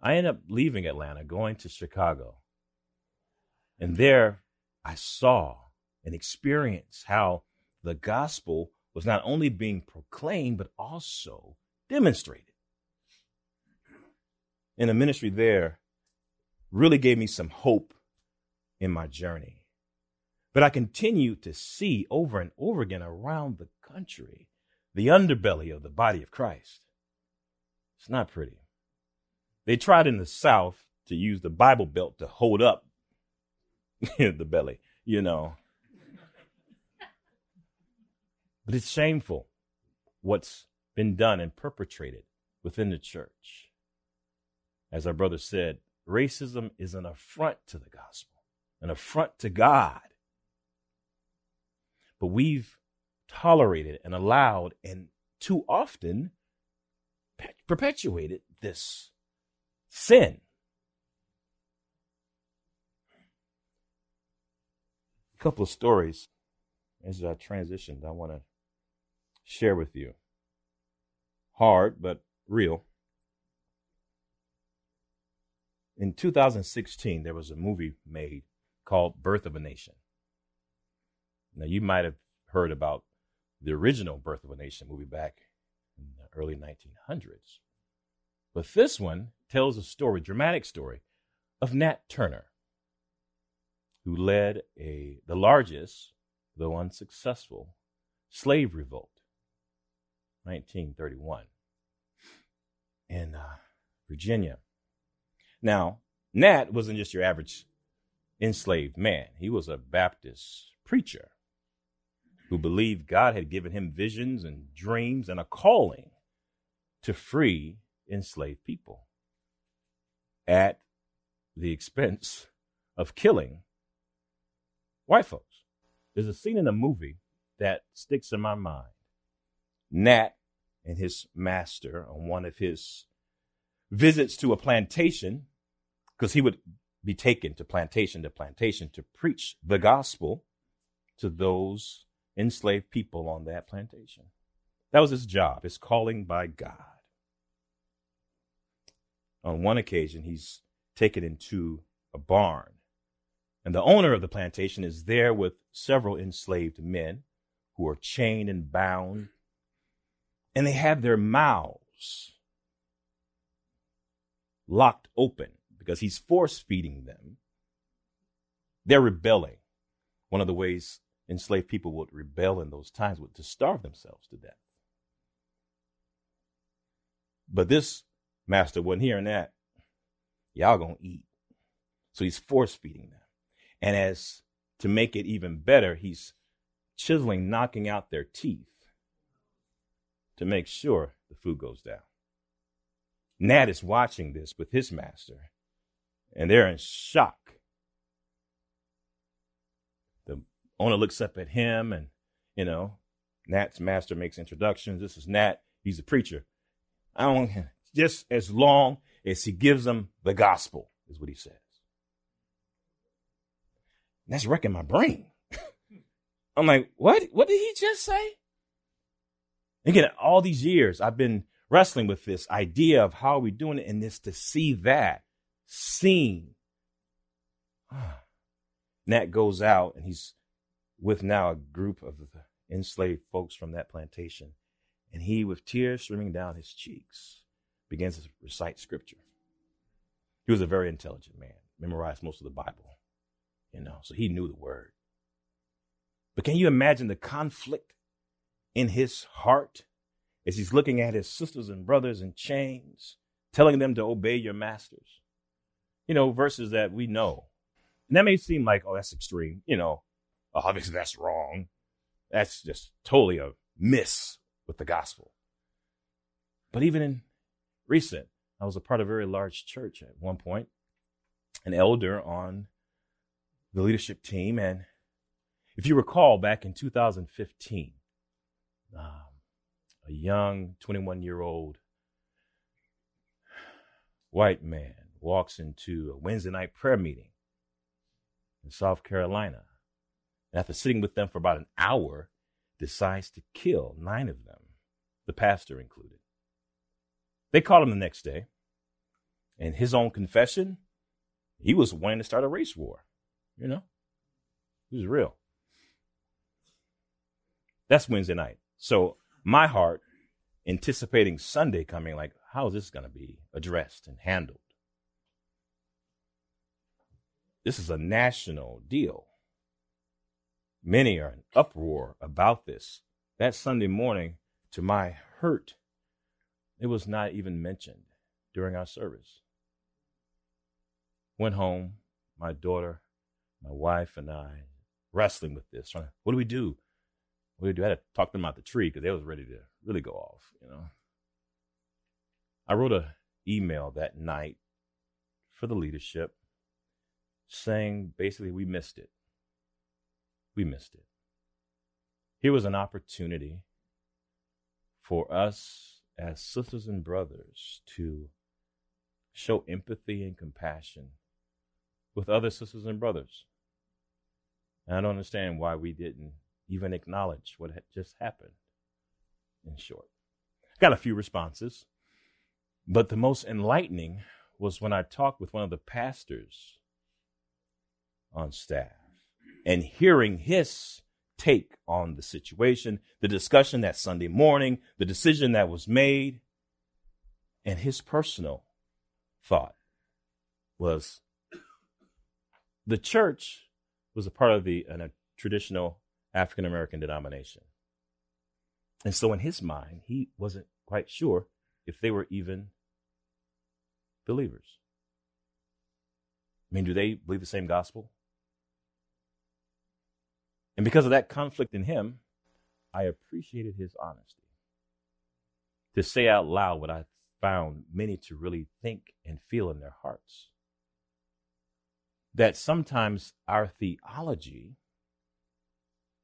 I 0.00 0.14
end 0.14 0.26
up 0.26 0.38
leaving 0.48 0.86
Atlanta, 0.86 1.24
going 1.24 1.56
to 1.56 1.68
Chicago. 1.68 2.36
And 3.78 3.96
there 3.96 4.42
I 4.84 4.94
saw 4.94 5.56
and 6.04 6.14
experienced 6.14 7.04
how 7.06 7.42
the 7.82 7.94
gospel 7.94 8.70
was 8.94 9.04
not 9.04 9.22
only 9.24 9.48
being 9.48 9.82
proclaimed, 9.82 10.58
but 10.58 10.70
also 10.78 11.56
demonstrated. 11.88 12.44
In 14.78 14.88
the 14.88 14.94
ministry 14.94 15.28
there 15.28 15.79
really 16.70 16.98
gave 16.98 17.18
me 17.18 17.26
some 17.26 17.48
hope 17.48 17.94
in 18.80 18.90
my 18.90 19.06
journey. 19.06 19.62
But 20.52 20.62
I 20.62 20.70
continue 20.70 21.36
to 21.36 21.54
see 21.54 22.06
over 22.10 22.40
and 22.40 22.50
over 22.58 22.82
again 22.82 23.02
around 23.02 23.58
the 23.58 23.68
country 23.86 24.48
the 24.94 25.06
underbelly 25.06 25.74
of 25.74 25.82
the 25.82 25.88
body 25.88 26.22
of 26.22 26.30
Christ. 26.30 26.86
It's 27.98 28.10
not 28.10 28.30
pretty. 28.30 28.58
They 29.66 29.76
tried 29.76 30.06
in 30.06 30.18
the 30.18 30.26
South 30.26 30.84
to 31.06 31.14
use 31.14 31.42
the 31.42 31.50
Bible 31.50 31.86
Belt 31.86 32.18
to 32.18 32.26
hold 32.26 32.62
up 32.62 32.86
the 34.18 34.32
belly, 34.44 34.80
you 35.04 35.22
know. 35.22 35.54
But 38.64 38.74
it's 38.74 38.88
shameful 38.88 39.48
what's 40.22 40.66
been 40.94 41.16
done 41.16 41.40
and 41.40 41.54
perpetrated 41.54 42.24
within 42.62 42.90
the 42.90 42.98
church. 42.98 43.70
As 44.92 45.06
our 45.06 45.12
brother 45.12 45.38
said, 45.38 45.78
racism 46.10 46.70
is 46.78 46.94
an 46.94 47.06
affront 47.06 47.58
to 47.68 47.78
the 47.78 47.90
gospel, 47.90 48.42
an 48.82 48.90
affront 48.90 49.38
to 49.38 49.48
God. 49.48 50.00
But 52.20 52.28
we've 52.28 52.76
tolerated 53.28 54.00
and 54.04 54.14
allowed 54.14 54.74
and 54.84 55.06
too 55.38 55.64
often 55.68 56.32
perpetuated 57.66 58.42
this 58.60 59.10
sin. 59.88 60.40
A 65.34 65.42
couple 65.42 65.62
of 65.62 65.70
stories 65.70 66.28
as 67.06 67.24
I 67.24 67.34
transitioned, 67.34 68.04
I 68.04 68.10
want 68.10 68.32
to 68.32 68.42
share 69.44 69.74
with 69.74 69.96
you. 69.96 70.14
Hard, 71.52 71.96
but 72.00 72.22
real. 72.46 72.84
In 76.00 76.14
2016, 76.14 77.24
there 77.24 77.34
was 77.34 77.50
a 77.50 77.56
movie 77.56 77.92
made 78.10 78.44
called 78.86 79.22
Birth 79.22 79.44
of 79.44 79.54
a 79.54 79.60
Nation. 79.60 79.92
Now, 81.54 81.66
you 81.66 81.82
might 81.82 82.06
have 82.06 82.14
heard 82.52 82.72
about 82.72 83.04
the 83.60 83.72
original 83.72 84.16
Birth 84.16 84.42
of 84.42 84.50
a 84.50 84.56
Nation 84.56 84.88
movie 84.88 85.04
back 85.04 85.42
in 85.98 86.06
the 86.16 86.40
early 86.40 86.56
1900s. 86.56 87.58
But 88.54 88.68
this 88.72 88.98
one 88.98 89.32
tells 89.50 89.76
a 89.76 89.82
story, 89.82 90.22
dramatic 90.22 90.64
story, 90.64 91.02
of 91.60 91.74
Nat 91.74 92.08
Turner, 92.08 92.46
who 94.06 94.16
led 94.16 94.62
a 94.78 95.20
the 95.26 95.36
largest, 95.36 96.14
though 96.56 96.78
unsuccessful, 96.78 97.74
slave 98.30 98.74
revolt 98.74 99.20
1931 100.44 101.44
in 103.10 103.34
uh, 103.34 103.56
Virginia. 104.08 104.56
Now, 105.62 105.98
Nat 106.32 106.72
wasn't 106.72 106.98
just 106.98 107.14
your 107.14 107.22
average 107.22 107.66
enslaved 108.40 108.96
man, 108.96 109.26
he 109.38 109.50
was 109.50 109.68
a 109.68 109.76
Baptist 109.76 110.72
preacher 110.86 111.28
who 112.48 112.58
believed 112.58 113.06
God 113.06 113.34
had 113.34 113.50
given 113.50 113.72
him 113.72 113.92
visions 113.92 114.44
and 114.44 114.74
dreams 114.74 115.28
and 115.28 115.38
a 115.38 115.44
calling 115.44 116.10
to 117.02 117.12
free 117.12 117.78
enslaved 118.10 118.64
people 118.64 119.06
at 120.48 120.80
the 121.56 121.72
expense 121.72 122.46
of 122.96 123.14
killing 123.14 123.62
white 125.06 125.26
folks. 125.26 125.62
There's 126.14 126.26
a 126.26 126.34
scene 126.34 126.58
in 126.58 126.66
a 126.66 126.72
movie 126.72 127.18
that 127.58 127.82
sticks 127.94 128.32
in 128.32 128.40
my 128.40 128.54
mind. 128.54 128.88
Nat 129.90 130.30
and 130.84 130.98
his 130.98 131.26
master 131.34 132.06
on 132.08 132.26
one 132.26 132.44
of 132.44 132.58
his 132.58 133.06
visits 133.90 134.36
to 134.38 134.52
a 134.52 134.56
plantation, 134.56 135.46
because 136.20 136.34
he 136.34 136.42
would 136.42 136.58
be 137.02 137.14
taken 137.14 137.54
to 137.54 137.64
plantation 137.64 138.22
to 138.22 138.28
plantation 138.28 138.90
to 138.92 139.02
preach 139.16 139.56
the 139.66 139.78
gospel 139.78 140.44
to 141.18 141.30
those 141.30 142.04
enslaved 142.36 142.90
people 142.90 143.26
on 143.26 143.46
that 143.46 143.66
plantation. 143.66 144.24
That 144.92 145.00
was 145.00 145.10
his 145.10 145.24
job, 145.24 145.62
his 145.62 145.78
calling 145.78 146.26
by 146.26 146.46
God. 146.46 146.76
On 149.42 149.62
one 149.62 149.78
occasion, 149.78 150.24
he's 150.24 150.60
taken 150.94 151.24
into 151.24 151.84
a 152.12 152.18
barn, 152.18 152.72
and 153.64 153.74
the 153.74 153.82
owner 153.82 154.12
of 154.12 154.20
the 154.20 154.28
plantation 154.28 154.84
is 154.84 155.04
there 155.04 155.32
with 155.32 155.54
several 155.72 156.18
enslaved 156.18 156.78
men 156.78 157.22
who 157.76 157.88
are 157.88 157.96
chained 157.96 158.50
and 158.50 158.70
bound 158.70 159.28
and 160.54 160.66
they 160.66 160.72
have 160.72 161.00
their 161.00 161.16
mouths 161.16 162.32
locked 164.68 165.08
open 165.16 165.52
because 165.80 165.98
he's 165.98 166.18
force 166.18 166.60
feeding 166.60 167.06
them. 167.06 167.38
They're 168.86 169.00
rebelling. 169.00 169.56
One 170.28 170.40
of 170.40 170.46
the 170.46 170.54
ways 170.54 171.00
enslaved 171.28 171.66
people 171.66 171.92
would 171.94 172.12
rebel 172.12 172.60
in 172.60 172.70
those 172.70 172.90
times 172.90 173.18
was 173.18 173.32
to 173.34 173.42
starve 173.42 173.82
themselves 173.82 174.28
to 174.28 174.36
death. 174.36 174.58
But 177.52 177.68
this 177.68 178.04
master 178.46 178.80
wasn't 178.80 179.02
hearing 179.02 179.24
that. 179.24 179.52
Y'all 180.54 180.78
gonna 180.78 180.94
eat. 181.00 181.24
So 182.12 182.24
he's 182.24 182.38
force 182.38 182.74
feeding 182.74 183.10
them. 183.10 183.20
And 183.82 183.96
as 183.96 184.42
to 184.80 184.88
make 184.88 185.16
it 185.16 185.26
even 185.26 185.58
better, 185.58 185.94
he's 185.94 186.34
chiseling, 186.96 187.48
knocking 187.48 187.88
out 187.88 188.10
their 188.10 188.24
teeth 188.24 188.66
to 190.36 190.44
make 190.44 190.66
sure 190.66 191.14
the 191.28 191.36
food 191.36 191.58
goes 191.58 191.80
down. 191.80 192.02
Nat 193.38 193.68
is 193.70 193.82
watching 193.82 194.32
this 194.32 194.54
with 194.58 194.70
his 194.70 194.92
master, 194.92 195.50
and 196.34 196.50
they're 196.50 196.68
in 196.68 196.78
shock. 196.78 197.36
The 200.26 200.40
owner 200.78 200.96
looks 200.96 201.20
up 201.20 201.38
at 201.38 201.48
him, 201.48 201.92
and, 201.92 202.08
you 202.56 202.64
know, 202.64 202.98
Nat's 203.46 203.80
master 203.80 204.14
makes 204.14 204.38
introductions. 204.38 205.00
This 205.00 205.16
is 205.16 205.26
Nat. 205.26 205.60
He's 205.82 205.98
a 205.98 206.04
preacher. 206.04 206.44
I 207.16 207.24
don't, 207.24 207.50
just 207.94 208.26
as 208.30 208.50
long 208.50 208.98
as 209.24 209.44
he 209.44 209.52
gives 209.52 209.84
them 209.84 210.10
the 210.22 210.34
gospel, 210.34 210.90
is 211.08 211.18
what 211.18 211.28
he 211.28 211.34
says. 211.34 211.54
That's 214.28 214.46
wrecking 214.46 214.72
my 214.72 214.82
brain. 214.82 215.26
I'm 216.56 216.66
like, 216.66 216.90
what? 216.96 217.24
What 217.32 217.48
did 217.48 217.58
he 217.58 217.74
just 217.76 218.04
say? 218.04 218.34
Again, 219.84 220.10
all 220.22 220.40
these 220.40 220.64
years 220.64 221.00
I've 221.00 221.16
been 221.16 221.44
wrestling 221.68 222.06
with 222.06 222.24
this 222.24 222.48
idea 222.50 223.04
of 223.04 223.14
how 223.14 223.36
are 223.36 223.40
we're 223.40 223.50
doing 223.50 223.78
it 223.78 223.86
and 223.86 224.02
this 224.02 224.18
to 224.20 224.32
see 224.32 224.74
that 224.74 225.22
seen. 225.70 226.54
Ah. 227.92 228.20
Nat 229.06 229.30
goes 229.30 229.62
out 229.62 229.94
and 229.94 230.04
he's 230.04 230.34
with 231.00 231.22
now 231.22 231.50
a 231.50 231.56
group 231.56 232.02
of 232.02 232.14
enslaved 232.70 233.22
folks 233.32 233.54
from 233.54 233.72
that 233.72 233.88
plantation. 233.88 234.52
And 235.12 235.22
he, 235.22 235.44
with 235.44 235.64
tears 235.64 236.02
streaming 236.02 236.32
down 236.32 236.54
his 236.54 236.72
cheeks, 236.72 237.42
begins 237.88 238.18
to 238.18 238.28
recite 238.42 238.78
scripture. 238.78 239.16
He 240.46 240.52
was 240.52 240.60
a 240.60 240.66
very 240.66 240.88
intelligent 240.88 241.38
man, 241.38 241.54
memorized 241.78 242.22
most 242.22 242.40
of 242.40 242.44
the 242.44 242.50
Bible, 242.50 242.98
you 243.72 243.80
know, 243.80 243.98
so 244.02 244.14
he 244.14 244.28
knew 244.28 244.46
the 244.46 244.56
word. 244.56 244.92
But 246.36 246.44
can 246.44 246.56
you 246.56 246.68
imagine 246.68 247.08
the 247.08 247.16
conflict 247.16 247.94
in 248.74 248.88
his 248.88 249.24
heart 249.24 249.82
as 250.46 250.56
he's 250.56 250.72
looking 250.72 251.00
at 251.00 251.14
his 251.14 251.28
sisters 251.28 251.68
and 251.68 251.86
brothers 251.86 252.22
in 252.22 252.34
chains, 252.34 253.16
telling 253.52 253.78
them 253.78 253.94
to 253.96 254.02
obey 254.02 254.36
your 254.36 254.54
masters? 254.54 255.19
You 256.10 256.14
know, 256.14 256.32
verses 256.32 256.72
that 256.72 256.92
we 256.92 257.06
know. 257.06 257.44
And 258.08 258.16
that 258.16 258.24
may 258.24 258.36
seem 258.36 258.64
like, 258.64 258.82
oh, 258.84 258.96
that's 258.96 259.12
extreme. 259.12 259.62
You 259.64 259.76
know, 259.76 260.02
oh, 260.52 260.60
obviously 260.64 260.92
that's 260.92 261.16
wrong. 261.16 261.68
That's 262.32 262.62
just 262.62 262.90
totally 263.04 263.38
a 263.38 263.50
miss 263.78 264.38
with 264.66 264.78
the 264.78 264.84
gospel. 264.84 265.30
But 266.72 266.82
even 266.82 267.00
in 267.00 267.22
recent, 267.86 268.26
I 268.60 268.64
was 268.66 268.74
a 268.74 268.80
part 268.80 269.00
of 269.00 269.06
a 269.06 269.08
very 269.08 269.24
large 269.24 269.64
church 269.66 270.02
at 270.02 270.16
one 270.18 270.36
point, 270.36 270.66
an 271.64 271.74
elder 271.74 272.20
on 272.20 272.66
the 273.72 273.82
leadership 273.82 274.24
team. 274.24 274.58
And 274.58 274.86
if 275.76 275.86
you 275.86 275.94
recall, 275.94 276.38
back 276.38 276.64
in 276.64 276.74
2015, 276.74 277.92
um, 278.98 279.04
a 280.08 280.12
young 280.12 280.74
21 280.80 281.22
year 281.22 281.40
old 281.40 281.78
white 284.32 284.64
man 284.64 284.99
walks 285.20 285.58
into 285.58 286.12
a 286.14 286.18
Wednesday 286.18 286.50
night 286.50 286.74
prayer 286.74 286.96
meeting 286.96 287.30
in 288.64 288.70
South 288.70 289.02
Carolina. 289.02 289.62
And 290.52 290.60
after 290.60 290.72
sitting 290.72 291.00
with 291.00 291.14
them 291.14 291.28
for 291.28 291.38
about 291.38 291.58
an 291.58 291.66
hour, 291.78 292.30
decides 292.78 293.30
to 293.30 293.42
kill 293.54 293.94
nine 294.00 294.28
of 294.28 294.44
them, 294.44 294.58
the 295.26 295.32
pastor 295.32 295.80
included. 295.80 296.18
They 297.52 297.60
called 297.60 297.82
him 297.82 297.90
the 297.90 297.96
next 297.96 298.22
day, 298.22 298.46
and 299.58 299.74
his 299.74 299.92
own 299.92 300.10
confession, 300.10 300.78
he 301.58 301.74
was 301.74 301.92
wanting 301.92 302.18
to 302.18 302.24
start 302.24 302.44
a 302.44 302.48
race 302.48 302.76
war. 302.76 303.04
You 303.58 303.68
know, 303.68 303.82
it 304.90 304.96
was 304.96 305.06
real. 305.06 305.36
That's 307.88 308.08
Wednesday 308.08 308.34
night. 308.34 308.58
So 308.78 309.16
my 309.44 309.66
heart, 309.66 310.00
anticipating 310.66 311.38
Sunday 311.38 311.84
coming, 311.84 312.16
like, 312.16 312.32
how 312.52 312.68
is 312.68 312.74
this 312.74 312.90
going 312.90 313.02
to 313.02 313.10
be 313.10 313.40
addressed 313.52 314.06
and 314.06 314.16
handled? 314.20 314.58
This 317.64 317.78
is 317.78 317.90
a 317.90 317.98
national 317.98 318.82
deal. 318.88 319.26
Many 320.82 321.18
are 321.18 321.28
in 321.34 321.42
uproar 321.54 322.16
about 322.20 322.64
this. 322.64 323.02
That 323.38 323.54
Sunday 323.54 323.86
morning, 323.86 324.36
to 324.72 324.82
my 324.82 325.16
hurt, 325.40 325.74
it 326.78 326.86
was 326.86 327.06
not 327.06 327.32
even 327.32 327.60
mentioned 327.60 328.04
during 328.54 328.76
our 328.76 328.86
service. 328.86 329.42
Went 331.38 331.54
home, 331.54 331.94
my 332.38 332.52
daughter, 332.52 333.02
my 333.62 333.70
wife, 333.70 334.16
and 334.16 334.30
I 334.30 334.64
wrestling 335.12 335.54
with 335.54 335.70
this. 335.70 335.90
Trying 335.90 336.04
to, 336.04 336.10
what 336.22 336.32
do 336.32 336.38
we 336.38 336.44
do? 336.44 336.76
What 337.58 337.66
do 337.66 337.68
we 337.68 337.72
do? 337.74 337.84
I 337.84 337.88
had 337.90 337.98
to 337.98 338.04
talk 338.14 338.32
to 338.32 338.38
them 338.38 338.46
out 338.46 338.56
the 338.56 338.62
tree 338.62 338.88
because 338.88 339.02
they 339.02 339.10
was 339.10 339.22
ready 339.22 339.44
to 339.44 339.58
really 339.84 340.00
go 340.00 340.12
off, 340.12 340.52
you 340.62 340.68
know. 340.68 340.84
I 342.66 342.74
wrote 342.74 342.92
a 342.92 343.14
email 343.46 343.90
that 343.96 344.16
night 344.16 344.56
for 345.52 345.66
the 345.66 345.74
leadership 345.74 346.34
saying 347.50 348.14
basically 348.16 348.50
we 348.50 348.64
missed 348.64 348.96
it. 348.96 349.10
We 350.56 350.64
missed 350.64 350.94
it. 350.94 351.04
Here 352.40 352.52
was 352.52 352.64
an 352.64 352.74
opportunity 352.74 353.60
for 355.02 355.30
us 355.32 356.00
as 356.18 356.40
sisters 356.40 356.86
and 356.86 357.04
brothers 357.04 357.82
to 357.96 358.28
show 359.32 359.64
empathy 359.68 360.22
and 360.22 360.38
compassion 360.38 361.08
with 362.14 362.28
other 362.28 362.50
sisters 362.50 362.86
and 362.86 363.00
brothers. 363.00 363.44
And 364.86 364.96
I 364.96 365.00
don't 365.00 365.10
understand 365.10 365.58
why 365.58 365.74
we 365.74 365.92
didn't 365.92 366.32
even 366.68 366.92
acknowledge 366.92 367.56
what 367.58 367.72
had 367.72 367.82
just 367.92 368.14
happened, 368.20 368.52
in 369.66 369.76
short. 369.76 370.06
Got 370.80 370.92
a 370.92 370.96
few 370.96 371.14
responses, 371.14 371.86
but 372.86 373.08
the 373.08 373.16
most 373.16 373.44
enlightening 373.44 374.22
was 374.58 374.80
when 374.80 374.92
I 374.92 375.02
talked 375.02 375.40
with 375.40 375.52
one 375.52 375.64
of 375.64 375.70
the 375.70 375.78
pastors 375.78 376.78
on 378.32 378.52
staff 378.52 378.92
and 379.66 379.82
hearing 379.82 380.38
his 380.38 381.02
take 381.38 381.74
on 381.88 382.16
the 382.16 382.22
situation, 382.22 383.00
the 383.20 383.28
discussion 383.28 383.80
that 383.80 383.96
Sunday 383.96 384.28
morning, 384.28 384.78
the 384.98 385.04
decision 385.04 385.52
that 385.52 385.68
was 385.68 385.88
made, 385.88 386.40
and 387.64 387.78
his 387.78 388.00
personal 388.00 388.64
thought 389.42 389.74
was 390.78 391.20
the 392.86 392.98
church 392.98 393.68
was 394.14 394.26
a 394.26 394.30
part 394.30 394.52
of 394.52 394.64
the 394.64 394.86
a 394.88 395.10
traditional 395.36 395.98
African 396.34 396.64
American 396.64 397.00
denomination. 397.00 397.62
And 399.04 399.14
so 399.14 399.32
in 399.32 399.40
his 399.40 399.62
mind, 399.62 400.02
he 400.06 400.30
wasn't 400.36 400.66
quite 400.86 401.08
sure 401.08 401.46
if 401.86 402.00
they 402.00 402.10
were 402.10 402.26
even 402.30 402.68
believers. 404.26 404.78
I 406.70 406.74
mean, 406.74 406.84
do 406.84 406.94
they 406.94 407.14
believe 407.14 407.40
the 407.40 407.46
same 407.46 407.66
gospel? 407.66 408.10
And 410.80 410.84
because 410.86 411.04
of 411.04 411.10
that 411.10 411.28
conflict 411.28 411.74
in 411.74 411.84
him, 411.84 412.20
I 412.94 413.02
appreciated 413.02 413.74
his 413.76 413.94
honesty 414.02 414.48
to 415.94 416.02
say 416.02 416.26
out 416.26 416.46
loud 416.46 416.80
what 416.80 416.88
I 416.88 417.04
found 417.42 417.82
many 417.92 418.16
to 418.16 418.34
really 418.34 418.66
think 418.80 419.12
and 419.26 419.40
feel 419.50 419.70
in 419.70 419.80
their 419.80 419.96
hearts. 420.00 420.48
That 422.32 422.56
sometimes 422.56 423.34
our 423.46 423.66
theology 423.66 424.76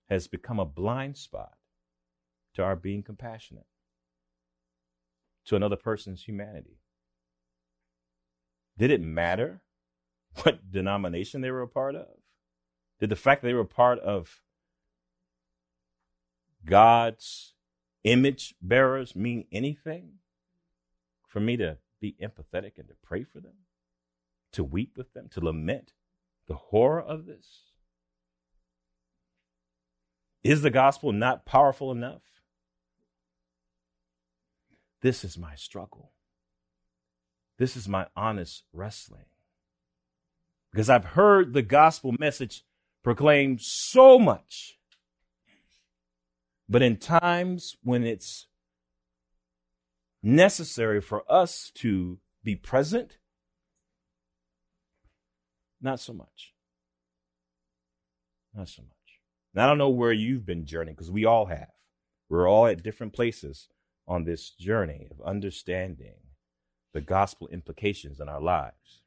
has 0.09 0.27
become 0.27 0.59
a 0.59 0.65
blind 0.65 1.19
spot 1.19 1.59
to 2.55 2.63
our 2.63 2.77
being 2.77 3.03
compassionate 3.03 3.67
to 5.45 5.57
another 5.57 5.77
person's 5.77 6.23
humanity. 6.23 6.79
Did 8.79 8.91
it 8.91 9.03
matter 9.03 9.61
what 10.45 10.71
denomination 10.71 11.43
they 11.43 11.51
were 11.51 11.61
a 11.61 11.69
part 11.69 11.95
of? 11.95 12.07
Did 13.01 13.11
the 13.11 13.17
fact 13.17 13.43
that 13.43 13.49
they 13.49 13.53
were 13.53 13.61
a 13.61 13.67
part 13.67 13.99
of 13.99 14.41
God's 16.67 17.55
image 18.05 18.55
bearers 18.61 19.17
mean 19.17 19.47
anything 19.51 20.15
for 21.27 21.41
me 21.41 21.57
to 21.57 21.79
be 22.01 22.17
empathetic 22.21 22.79
and 22.79 22.89
to 22.89 22.95
pray 23.03 23.25
for 23.25 23.41
them, 23.41 23.55
to 24.53 24.63
weep 24.63 24.97
with 24.97 25.13
them, 25.15 25.29
to 25.31 25.41
lament 25.41 25.93
the 26.47 26.55
horror 26.55 27.01
of 27.01 27.27
this? 27.27 27.73
Is 30.43 30.63
the 30.63 30.71
gospel 30.71 31.13
not 31.13 31.45
powerful 31.45 31.91
enough? 31.91 32.23
This 35.03 35.25
is 35.25 35.37
my 35.37 35.55
struggle. 35.57 36.13
This 37.59 37.77
is 37.77 37.89
my 37.89 38.07
honest 38.15 38.65
wrestling. 38.73 39.27
Because 40.71 40.91
I've 40.91 41.05
heard 41.05 41.53
the 41.53 41.63
gospel 41.63 42.15
message 42.19 42.65
proclaimed 43.03 43.61
so 43.61 44.19
much 44.19 44.76
But 46.69 46.83
in 46.83 46.97
times 46.97 47.77
when 47.83 48.05
it's 48.05 48.47
necessary 50.23 51.01
for 51.01 51.23
us 51.31 51.71
to 51.77 52.19
be 52.43 52.57
present, 52.57 53.19
not 55.81 56.01
so 56.01 56.13
much. 56.13 56.55
Not 58.55 58.69
so 58.69 58.83
much. 58.83 58.91
And 59.55 59.63
I 59.63 59.67
don't 59.67 59.79
know 59.79 59.91
where 59.91 60.13
you've 60.13 60.47
been 60.47 60.67
journeying 60.67 60.95
because 60.95 61.11
we 61.11 61.25
all 61.25 61.47
have. 61.47 61.71
We're 62.29 62.49
all 62.49 62.67
at 62.67 62.83
different 62.83 63.13
places 63.13 63.69
on 64.09 64.25
this 64.25 64.51
journey 64.51 65.07
of 65.11 65.25
understanding 65.25 66.17
the 66.93 67.01
gospel 67.01 67.49
implications 67.49 68.21
in 68.21 68.29
our 68.29 68.41
lives. 68.41 69.03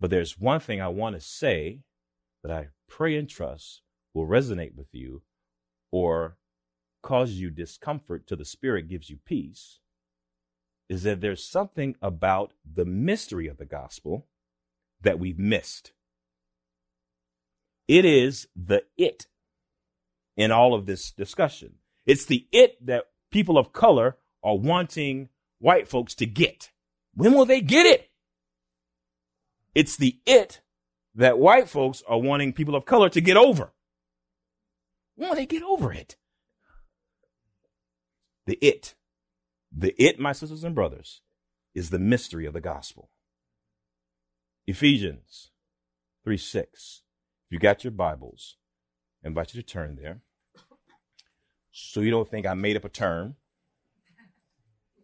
But 0.00 0.10
there's 0.10 0.38
one 0.38 0.60
thing 0.60 0.80
I 0.80 0.88
want 0.88 1.14
to 1.14 1.20
say 1.20 1.80
that 2.42 2.52
I 2.52 2.68
pray 2.88 3.16
and 3.16 3.28
trust 3.28 3.82
will 4.12 4.26
resonate 4.26 4.74
with 4.74 4.88
you 4.92 5.22
or 5.92 6.38
cause 7.02 7.32
you 7.32 7.50
discomfort 7.50 8.26
till 8.26 8.38
the 8.38 8.44
Spirit 8.44 8.88
gives 8.88 9.10
you 9.10 9.18
peace 9.24 9.78
is 10.88 11.04
that 11.04 11.20
there's 11.20 11.44
something 11.44 11.94
about 12.02 12.52
the 12.70 12.84
mystery 12.84 13.46
of 13.46 13.58
the 13.58 13.64
gospel 13.64 14.26
that 15.00 15.18
we've 15.18 15.38
missed. 15.38 15.92
It 17.88 18.04
is 18.04 18.48
the 18.56 18.84
it 18.96 19.26
in 20.36 20.50
all 20.50 20.74
of 20.74 20.86
this 20.86 21.10
discussion. 21.10 21.74
It's 22.06 22.24
the 22.24 22.46
it 22.52 22.84
that 22.84 23.04
people 23.30 23.58
of 23.58 23.72
color 23.72 24.16
are 24.42 24.56
wanting 24.56 25.28
white 25.58 25.88
folks 25.88 26.14
to 26.16 26.26
get. 26.26 26.70
When 27.14 27.32
will 27.32 27.46
they 27.46 27.60
get 27.60 27.86
it? 27.86 28.10
It's 29.74 29.96
the 29.96 30.18
it 30.26 30.60
that 31.14 31.38
white 31.38 31.68
folks 31.68 32.02
are 32.08 32.18
wanting 32.18 32.52
people 32.52 32.74
of 32.74 32.84
color 32.84 33.08
to 33.10 33.20
get 33.20 33.36
over. 33.36 33.72
Will 35.16 35.34
they 35.34 35.46
get 35.46 35.62
over 35.62 35.92
it? 35.92 36.16
The 38.46 38.58
it, 38.60 38.94
the 39.70 39.94
it, 40.02 40.18
my 40.18 40.32
sisters 40.32 40.64
and 40.64 40.74
brothers, 40.74 41.20
is 41.74 41.90
the 41.90 41.98
mystery 41.98 42.44
of 42.46 42.54
the 42.54 42.60
gospel. 42.60 43.10
Ephesians 44.66 45.50
3 46.24 46.36
6. 46.36 47.02
If 47.46 47.52
you 47.52 47.58
got 47.58 47.84
your 47.84 47.90
Bibles, 47.90 48.56
I 49.24 49.28
invite 49.28 49.54
you 49.54 49.62
to 49.62 49.66
turn 49.66 49.96
there. 49.96 50.22
So 51.70 52.00
you 52.00 52.10
don't 52.10 52.28
think 52.28 52.46
I 52.46 52.54
made 52.54 52.76
up 52.76 52.84
a 52.84 52.88
term. 52.88 53.36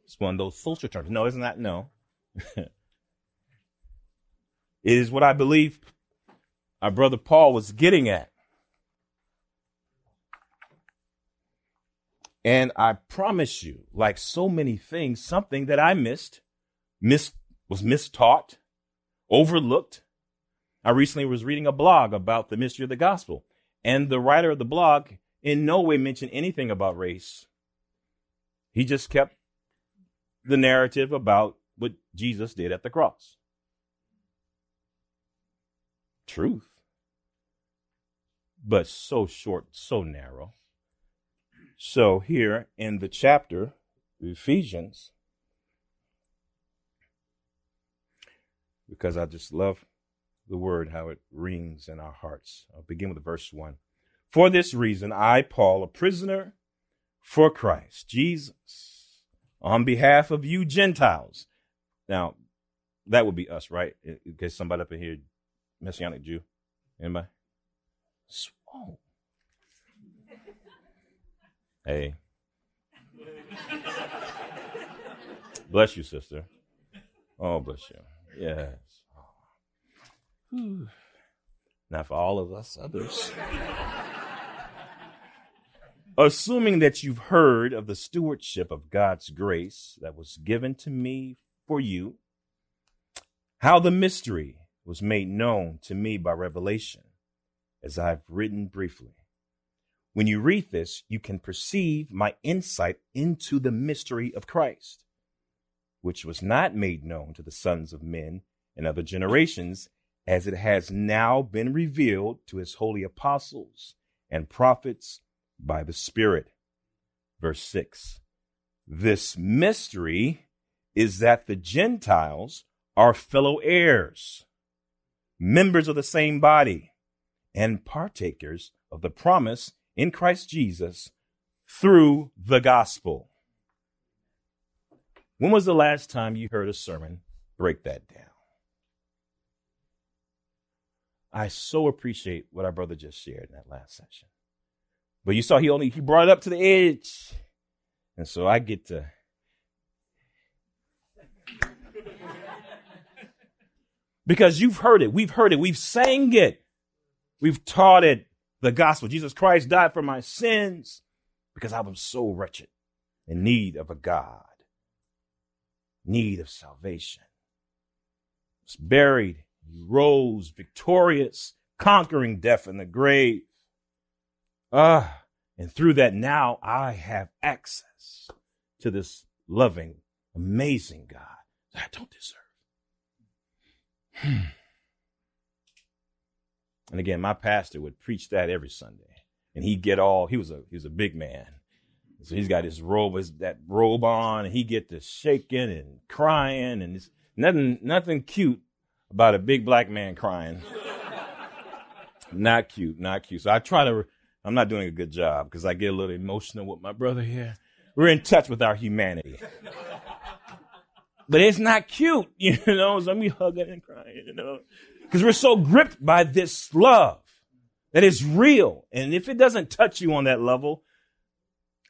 It's 0.04 0.18
one 0.18 0.34
of 0.34 0.38
those 0.38 0.58
social 0.58 0.88
terms. 0.88 1.10
No, 1.10 1.26
isn't 1.26 1.40
that? 1.40 1.58
No. 1.58 1.90
it 2.56 2.70
is 4.82 5.10
what 5.10 5.22
I 5.22 5.32
believe 5.32 5.80
our 6.80 6.90
brother 6.90 7.16
Paul 7.16 7.52
was 7.52 7.72
getting 7.72 8.08
at. 8.08 8.30
And 12.44 12.72
I 12.76 12.94
promise 12.94 13.62
you, 13.62 13.86
like 13.92 14.16
so 14.16 14.48
many 14.48 14.76
things, 14.76 15.24
something 15.24 15.66
that 15.66 15.80
I 15.80 15.94
missed, 15.94 16.40
missed 17.00 17.34
was 17.68 17.82
mistaught, 17.82 18.56
overlooked. 19.30 20.02
I 20.84 20.90
recently 20.90 21.26
was 21.26 21.44
reading 21.44 21.66
a 21.66 21.72
blog 21.72 22.14
about 22.14 22.48
the 22.48 22.56
mystery 22.56 22.84
of 22.84 22.88
the 22.88 22.96
gospel, 22.96 23.44
and 23.84 24.08
the 24.08 24.20
writer 24.20 24.52
of 24.52 24.58
the 24.58 24.64
blog 24.64 25.08
in 25.42 25.66
no 25.66 25.80
way 25.80 25.96
mentioned 25.96 26.30
anything 26.32 26.70
about 26.70 26.96
race. 26.96 27.46
He 28.72 28.84
just 28.84 29.10
kept 29.10 29.36
the 30.44 30.56
narrative 30.56 31.12
about 31.12 31.56
what 31.76 31.92
Jesus 32.14 32.54
did 32.54 32.72
at 32.72 32.82
the 32.82 32.90
cross. 32.90 33.36
Truth. 36.26 36.68
But 38.64 38.86
so 38.86 39.26
short, 39.26 39.68
so 39.72 40.02
narrow. 40.02 40.54
So 41.80 42.18
here 42.18 42.66
in 42.76 42.98
the 42.98 43.08
chapter, 43.08 43.72
Ephesians, 44.20 45.12
because 48.90 49.16
I 49.16 49.26
just 49.26 49.52
love 49.52 49.84
the 50.48 50.56
word, 50.56 50.90
how 50.90 51.08
it 51.08 51.20
rings 51.30 51.88
in 51.88 52.00
our 52.00 52.12
hearts. 52.12 52.66
I'll 52.74 52.82
begin 52.82 53.14
with 53.14 53.24
verse 53.24 53.52
1. 53.52 53.76
For 54.28 54.50
this 54.50 54.74
reason, 54.74 55.12
I, 55.12 55.42
Paul, 55.42 55.84
a 55.84 55.86
prisoner 55.86 56.54
for 57.20 57.48
Christ 57.48 58.08
Jesus, 58.08 59.22
on 59.62 59.84
behalf 59.84 60.32
of 60.32 60.44
you 60.44 60.64
Gentiles. 60.64 61.46
Now, 62.08 62.34
that 63.06 63.24
would 63.24 63.36
be 63.36 63.48
us, 63.48 63.70
right? 63.70 63.94
In 64.02 64.34
case 64.36 64.56
somebody 64.56 64.82
up 64.82 64.92
in 64.92 65.00
here, 65.00 65.18
Messianic 65.80 66.22
Jew. 66.24 66.40
Anybody? 67.00 67.28
Oh. 68.74 68.98
Hey. 71.88 72.16
bless 75.70 75.96
you, 75.96 76.02
sister. 76.02 76.44
Oh, 77.40 77.60
bless 77.60 77.88
you. 77.88 77.96
Yes. 78.38 78.76
Now, 81.90 82.02
for 82.02 82.12
all 82.12 82.40
of 82.40 82.52
us 82.52 82.76
others, 82.78 83.32
assuming 86.18 86.80
that 86.80 87.02
you've 87.02 87.30
heard 87.30 87.72
of 87.72 87.86
the 87.86 87.96
stewardship 87.96 88.70
of 88.70 88.90
God's 88.90 89.30
grace 89.30 89.98
that 90.02 90.14
was 90.14 90.38
given 90.44 90.74
to 90.74 90.90
me 90.90 91.38
for 91.66 91.80
you, 91.80 92.16
how 93.60 93.78
the 93.78 93.90
mystery 93.90 94.56
was 94.84 95.00
made 95.00 95.28
known 95.28 95.78
to 95.84 95.94
me 95.94 96.18
by 96.18 96.32
revelation, 96.32 97.04
as 97.82 97.98
I've 97.98 98.24
written 98.28 98.66
briefly. 98.66 99.14
When 100.18 100.26
you 100.26 100.40
read 100.40 100.72
this, 100.72 101.04
you 101.08 101.20
can 101.20 101.38
perceive 101.38 102.10
my 102.10 102.34
insight 102.42 102.96
into 103.14 103.60
the 103.60 103.70
mystery 103.70 104.34
of 104.34 104.48
Christ, 104.48 105.04
which 106.00 106.24
was 106.24 106.42
not 106.42 106.74
made 106.74 107.04
known 107.04 107.34
to 107.34 107.42
the 107.44 107.52
sons 107.52 107.92
of 107.92 108.02
men 108.02 108.42
in 108.76 108.84
other 108.84 109.02
generations, 109.02 109.88
as 110.26 110.48
it 110.48 110.54
has 110.54 110.90
now 110.90 111.40
been 111.42 111.72
revealed 111.72 112.40
to 112.48 112.56
his 112.56 112.74
holy 112.74 113.04
apostles 113.04 113.94
and 114.28 114.50
prophets 114.50 115.20
by 115.56 115.84
the 115.84 115.92
Spirit. 115.92 116.50
Verse 117.40 117.62
6 117.62 118.18
This 118.88 119.38
mystery 119.38 120.48
is 120.96 121.20
that 121.20 121.46
the 121.46 121.54
Gentiles 121.54 122.64
are 122.96 123.14
fellow 123.14 123.58
heirs, 123.58 124.46
members 125.38 125.86
of 125.86 125.94
the 125.94 126.02
same 126.02 126.40
body, 126.40 126.90
and 127.54 127.84
partakers 127.84 128.72
of 128.90 129.00
the 129.00 129.10
promise 129.10 129.74
in 129.98 130.10
Christ 130.12 130.48
Jesus 130.48 131.10
through 131.68 132.30
the 132.40 132.60
gospel. 132.60 133.28
When 135.38 135.50
was 135.50 135.64
the 135.64 135.74
last 135.74 136.08
time 136.08 136.36
you 136.36 136.48
heard 136.50 136.68
a 136.68 136.72
sermon 136.72 137.20
break 137.58 137.82
that 137.82 138.06
down? 138.08 138.22
I 141.32 141.48
so 141.48 141.88
appreciate 141.88 142.46
what 142.50 142.64
our 142.64 142.72
brother 142.72 142.94
just 142.94 143.18
shared 143.20 143.48
in 143.50 143.56
that 143.56 143.68
last 143.68 143.96
session. 143.96 144.28
But 145.24 145.34
you 145.34 145.42
saw 145.42 145.58
he 145.58 145.68
only 145.68 145.90
he 145.90 146.00
brought 146.00 146.28
it 146.28 146.30
up 146.30 146.40
to 146.42 146.50
the 146.50 146.62
edge. 146.62 147.32
And 148.16 148.26
so 148.26 148.46
I 148.46 148.60
get 148.60 148.86
to 148.86 149.04
Because 154.26 154.60
you've 154.60 154.78
heard 154.78 155.02
it, 155.02 155.12
we've 155.12 155.30
heard 155.30 155.52
it, 155.52 155.58
we've 155.58 155.76
sang 155.76 156.32
it, 156.34 156.62
we've 157.40 157.64
taught 157.64 158.04
it, 158.04 158.27
the 158.60 158.72
gospel. 158.72 159.08
Jesus 159.08 159.32
Christ 159.32 159.68
died 159.68 159.92
for 159.92 160.02
my 160.02 160.20
sins 160.20 161.02
because 161.54 161.72
I 161.72 161.80
was 161.80 162.00
so 162.00 162.30
wretched 162.30 162.68
in 163.26 163.42
need 163.42 163.76
of 163.76 163.90
a 163.90 163.94
God, 163.94 164.44
need 166.04 166.40
of 166.40 166.48
salvation. 166.48 167.24
Was 168.64 168.76
buried, 168.76 169.44
he 169.66 169.82
rose 169.86 170.48
victorious, 170.48 171.54
conquering 171.78 172.40
death 172.40 172.66
and 172.66 172.80
the 172.80 172.84
grave. 172.84 173.42
Ah, 174.72 175.22
and 175.56 175.72
through 175.72 175.94
that 175.94 176.14
now 176.14 176.58
I 176.62 176.92
have 176.92 177.28
access 177.42 178.28
to 178.80 178.90
this 178.90 179.24
loving, 179.48 179.96
amazing 180.34 181.06
God 181.10 181.22
that 181.74 181.84
I 181.84 181.88
don't 181.96 182.10
deserve. 182.10 182.36
And 186.90 187.00
again, 187.00 187.20
my 187.20 187.34
pastor 187.34 187.80
would 187.80 188.00
preach 188.00 188.30
that 188.30 188.50
every 188.50 188.70
Sunday. 188.70 189.04
And 189.54 189.64
he'd 189.64 189.82
get 189.82 189.98
all, 189.98 190.26
he 190.26 190.36
was 190.36 190.50
a, 190.50 190.62
he 190.70 190.76
was 190.76 190.84
a 190.84 190.90
big 190.90 191.14
man. 191.14 191.46
So 192.22 192.34
he's 192.34 192.48
got 192.48 192.64
his 192.64 192.82
robe, 192.82 193.16
his, 193.16 193.32
that 193.34 193.58
robe 193.68 194.04
on, 194.04 194.44
and 194.44 194.54
he 194.54 194.64
get 194.64 194.90
to 194.90 195.00
shaking 195.00 195.70
and 195.70 196.00
crying, 196.08 196.82
and 196.82 196.96
it's 196.96 197.10
nothing, 197.36 197.78
nothing 197.80 198.22
cute 198.22 198.60
about 199.10 199.36
a 199.36 199.38
big 199.38 199.64
black 199.64 199.88
man 199.88 200.16
crying. 200.16 200.60
not 202.32 202.68
cute, 202.68 202.98
not 202.98 203.22
cute. 203.22 203.42
So 203.42 203.52
I 203.52 203.60
try 203.60 203.84
to, 203.84 204.04
I'm 204.44 204.54
not 204.54 204.68
doing 204.68 204.88
a 204.88 204.90
good 204.90 205.12
job 205.12 205.46
because 205.46 205.64
I 205.64 205.74
get 205.74 205.92
a 205.92 205.96
little 205.96 206.14
emotional 206.14 206.66
with 206.66 206.82
my 206.82 206.92
brother 206.92 207.22
here. 207.22 207.54
We're 207.94 208.08
in 208.08 208.22
touch 208.22 208.48
with 208.48 208.62
our 208.62 208.74
humanity. 208.74 209.38
but 211.28 211.40
it's 211.40 211.58
not 211.58 211.86
cute, 211.86 212.26
you 212.36 212.58
know, 212.66 212.98
so 212.98 213.12
I'm 213.12 213.28
hugging 213.30 213.70
and 213.70 213.82
crying, 213.82 214.24
you 214.26 214.34
know 214.34 214.58
because 215.08 215.24
we're 215.24 215.32
so 215.32 215.56
gripped 215.56 216.04
by 216.04 216.22
this 216.22 216.74
love. 216.74 217.20
that 217.92 218.04
is 218.04 218.24
real. 218.24 218.86
And 218.92 219.14
if 219.14 219.28
it 219.28 219.38
doesn't 219.38 219.70
touch 219.70 220.02
you 220.02 220.12
on 220.14 220.24
that 220.24 220.42
level, 220.42 220.82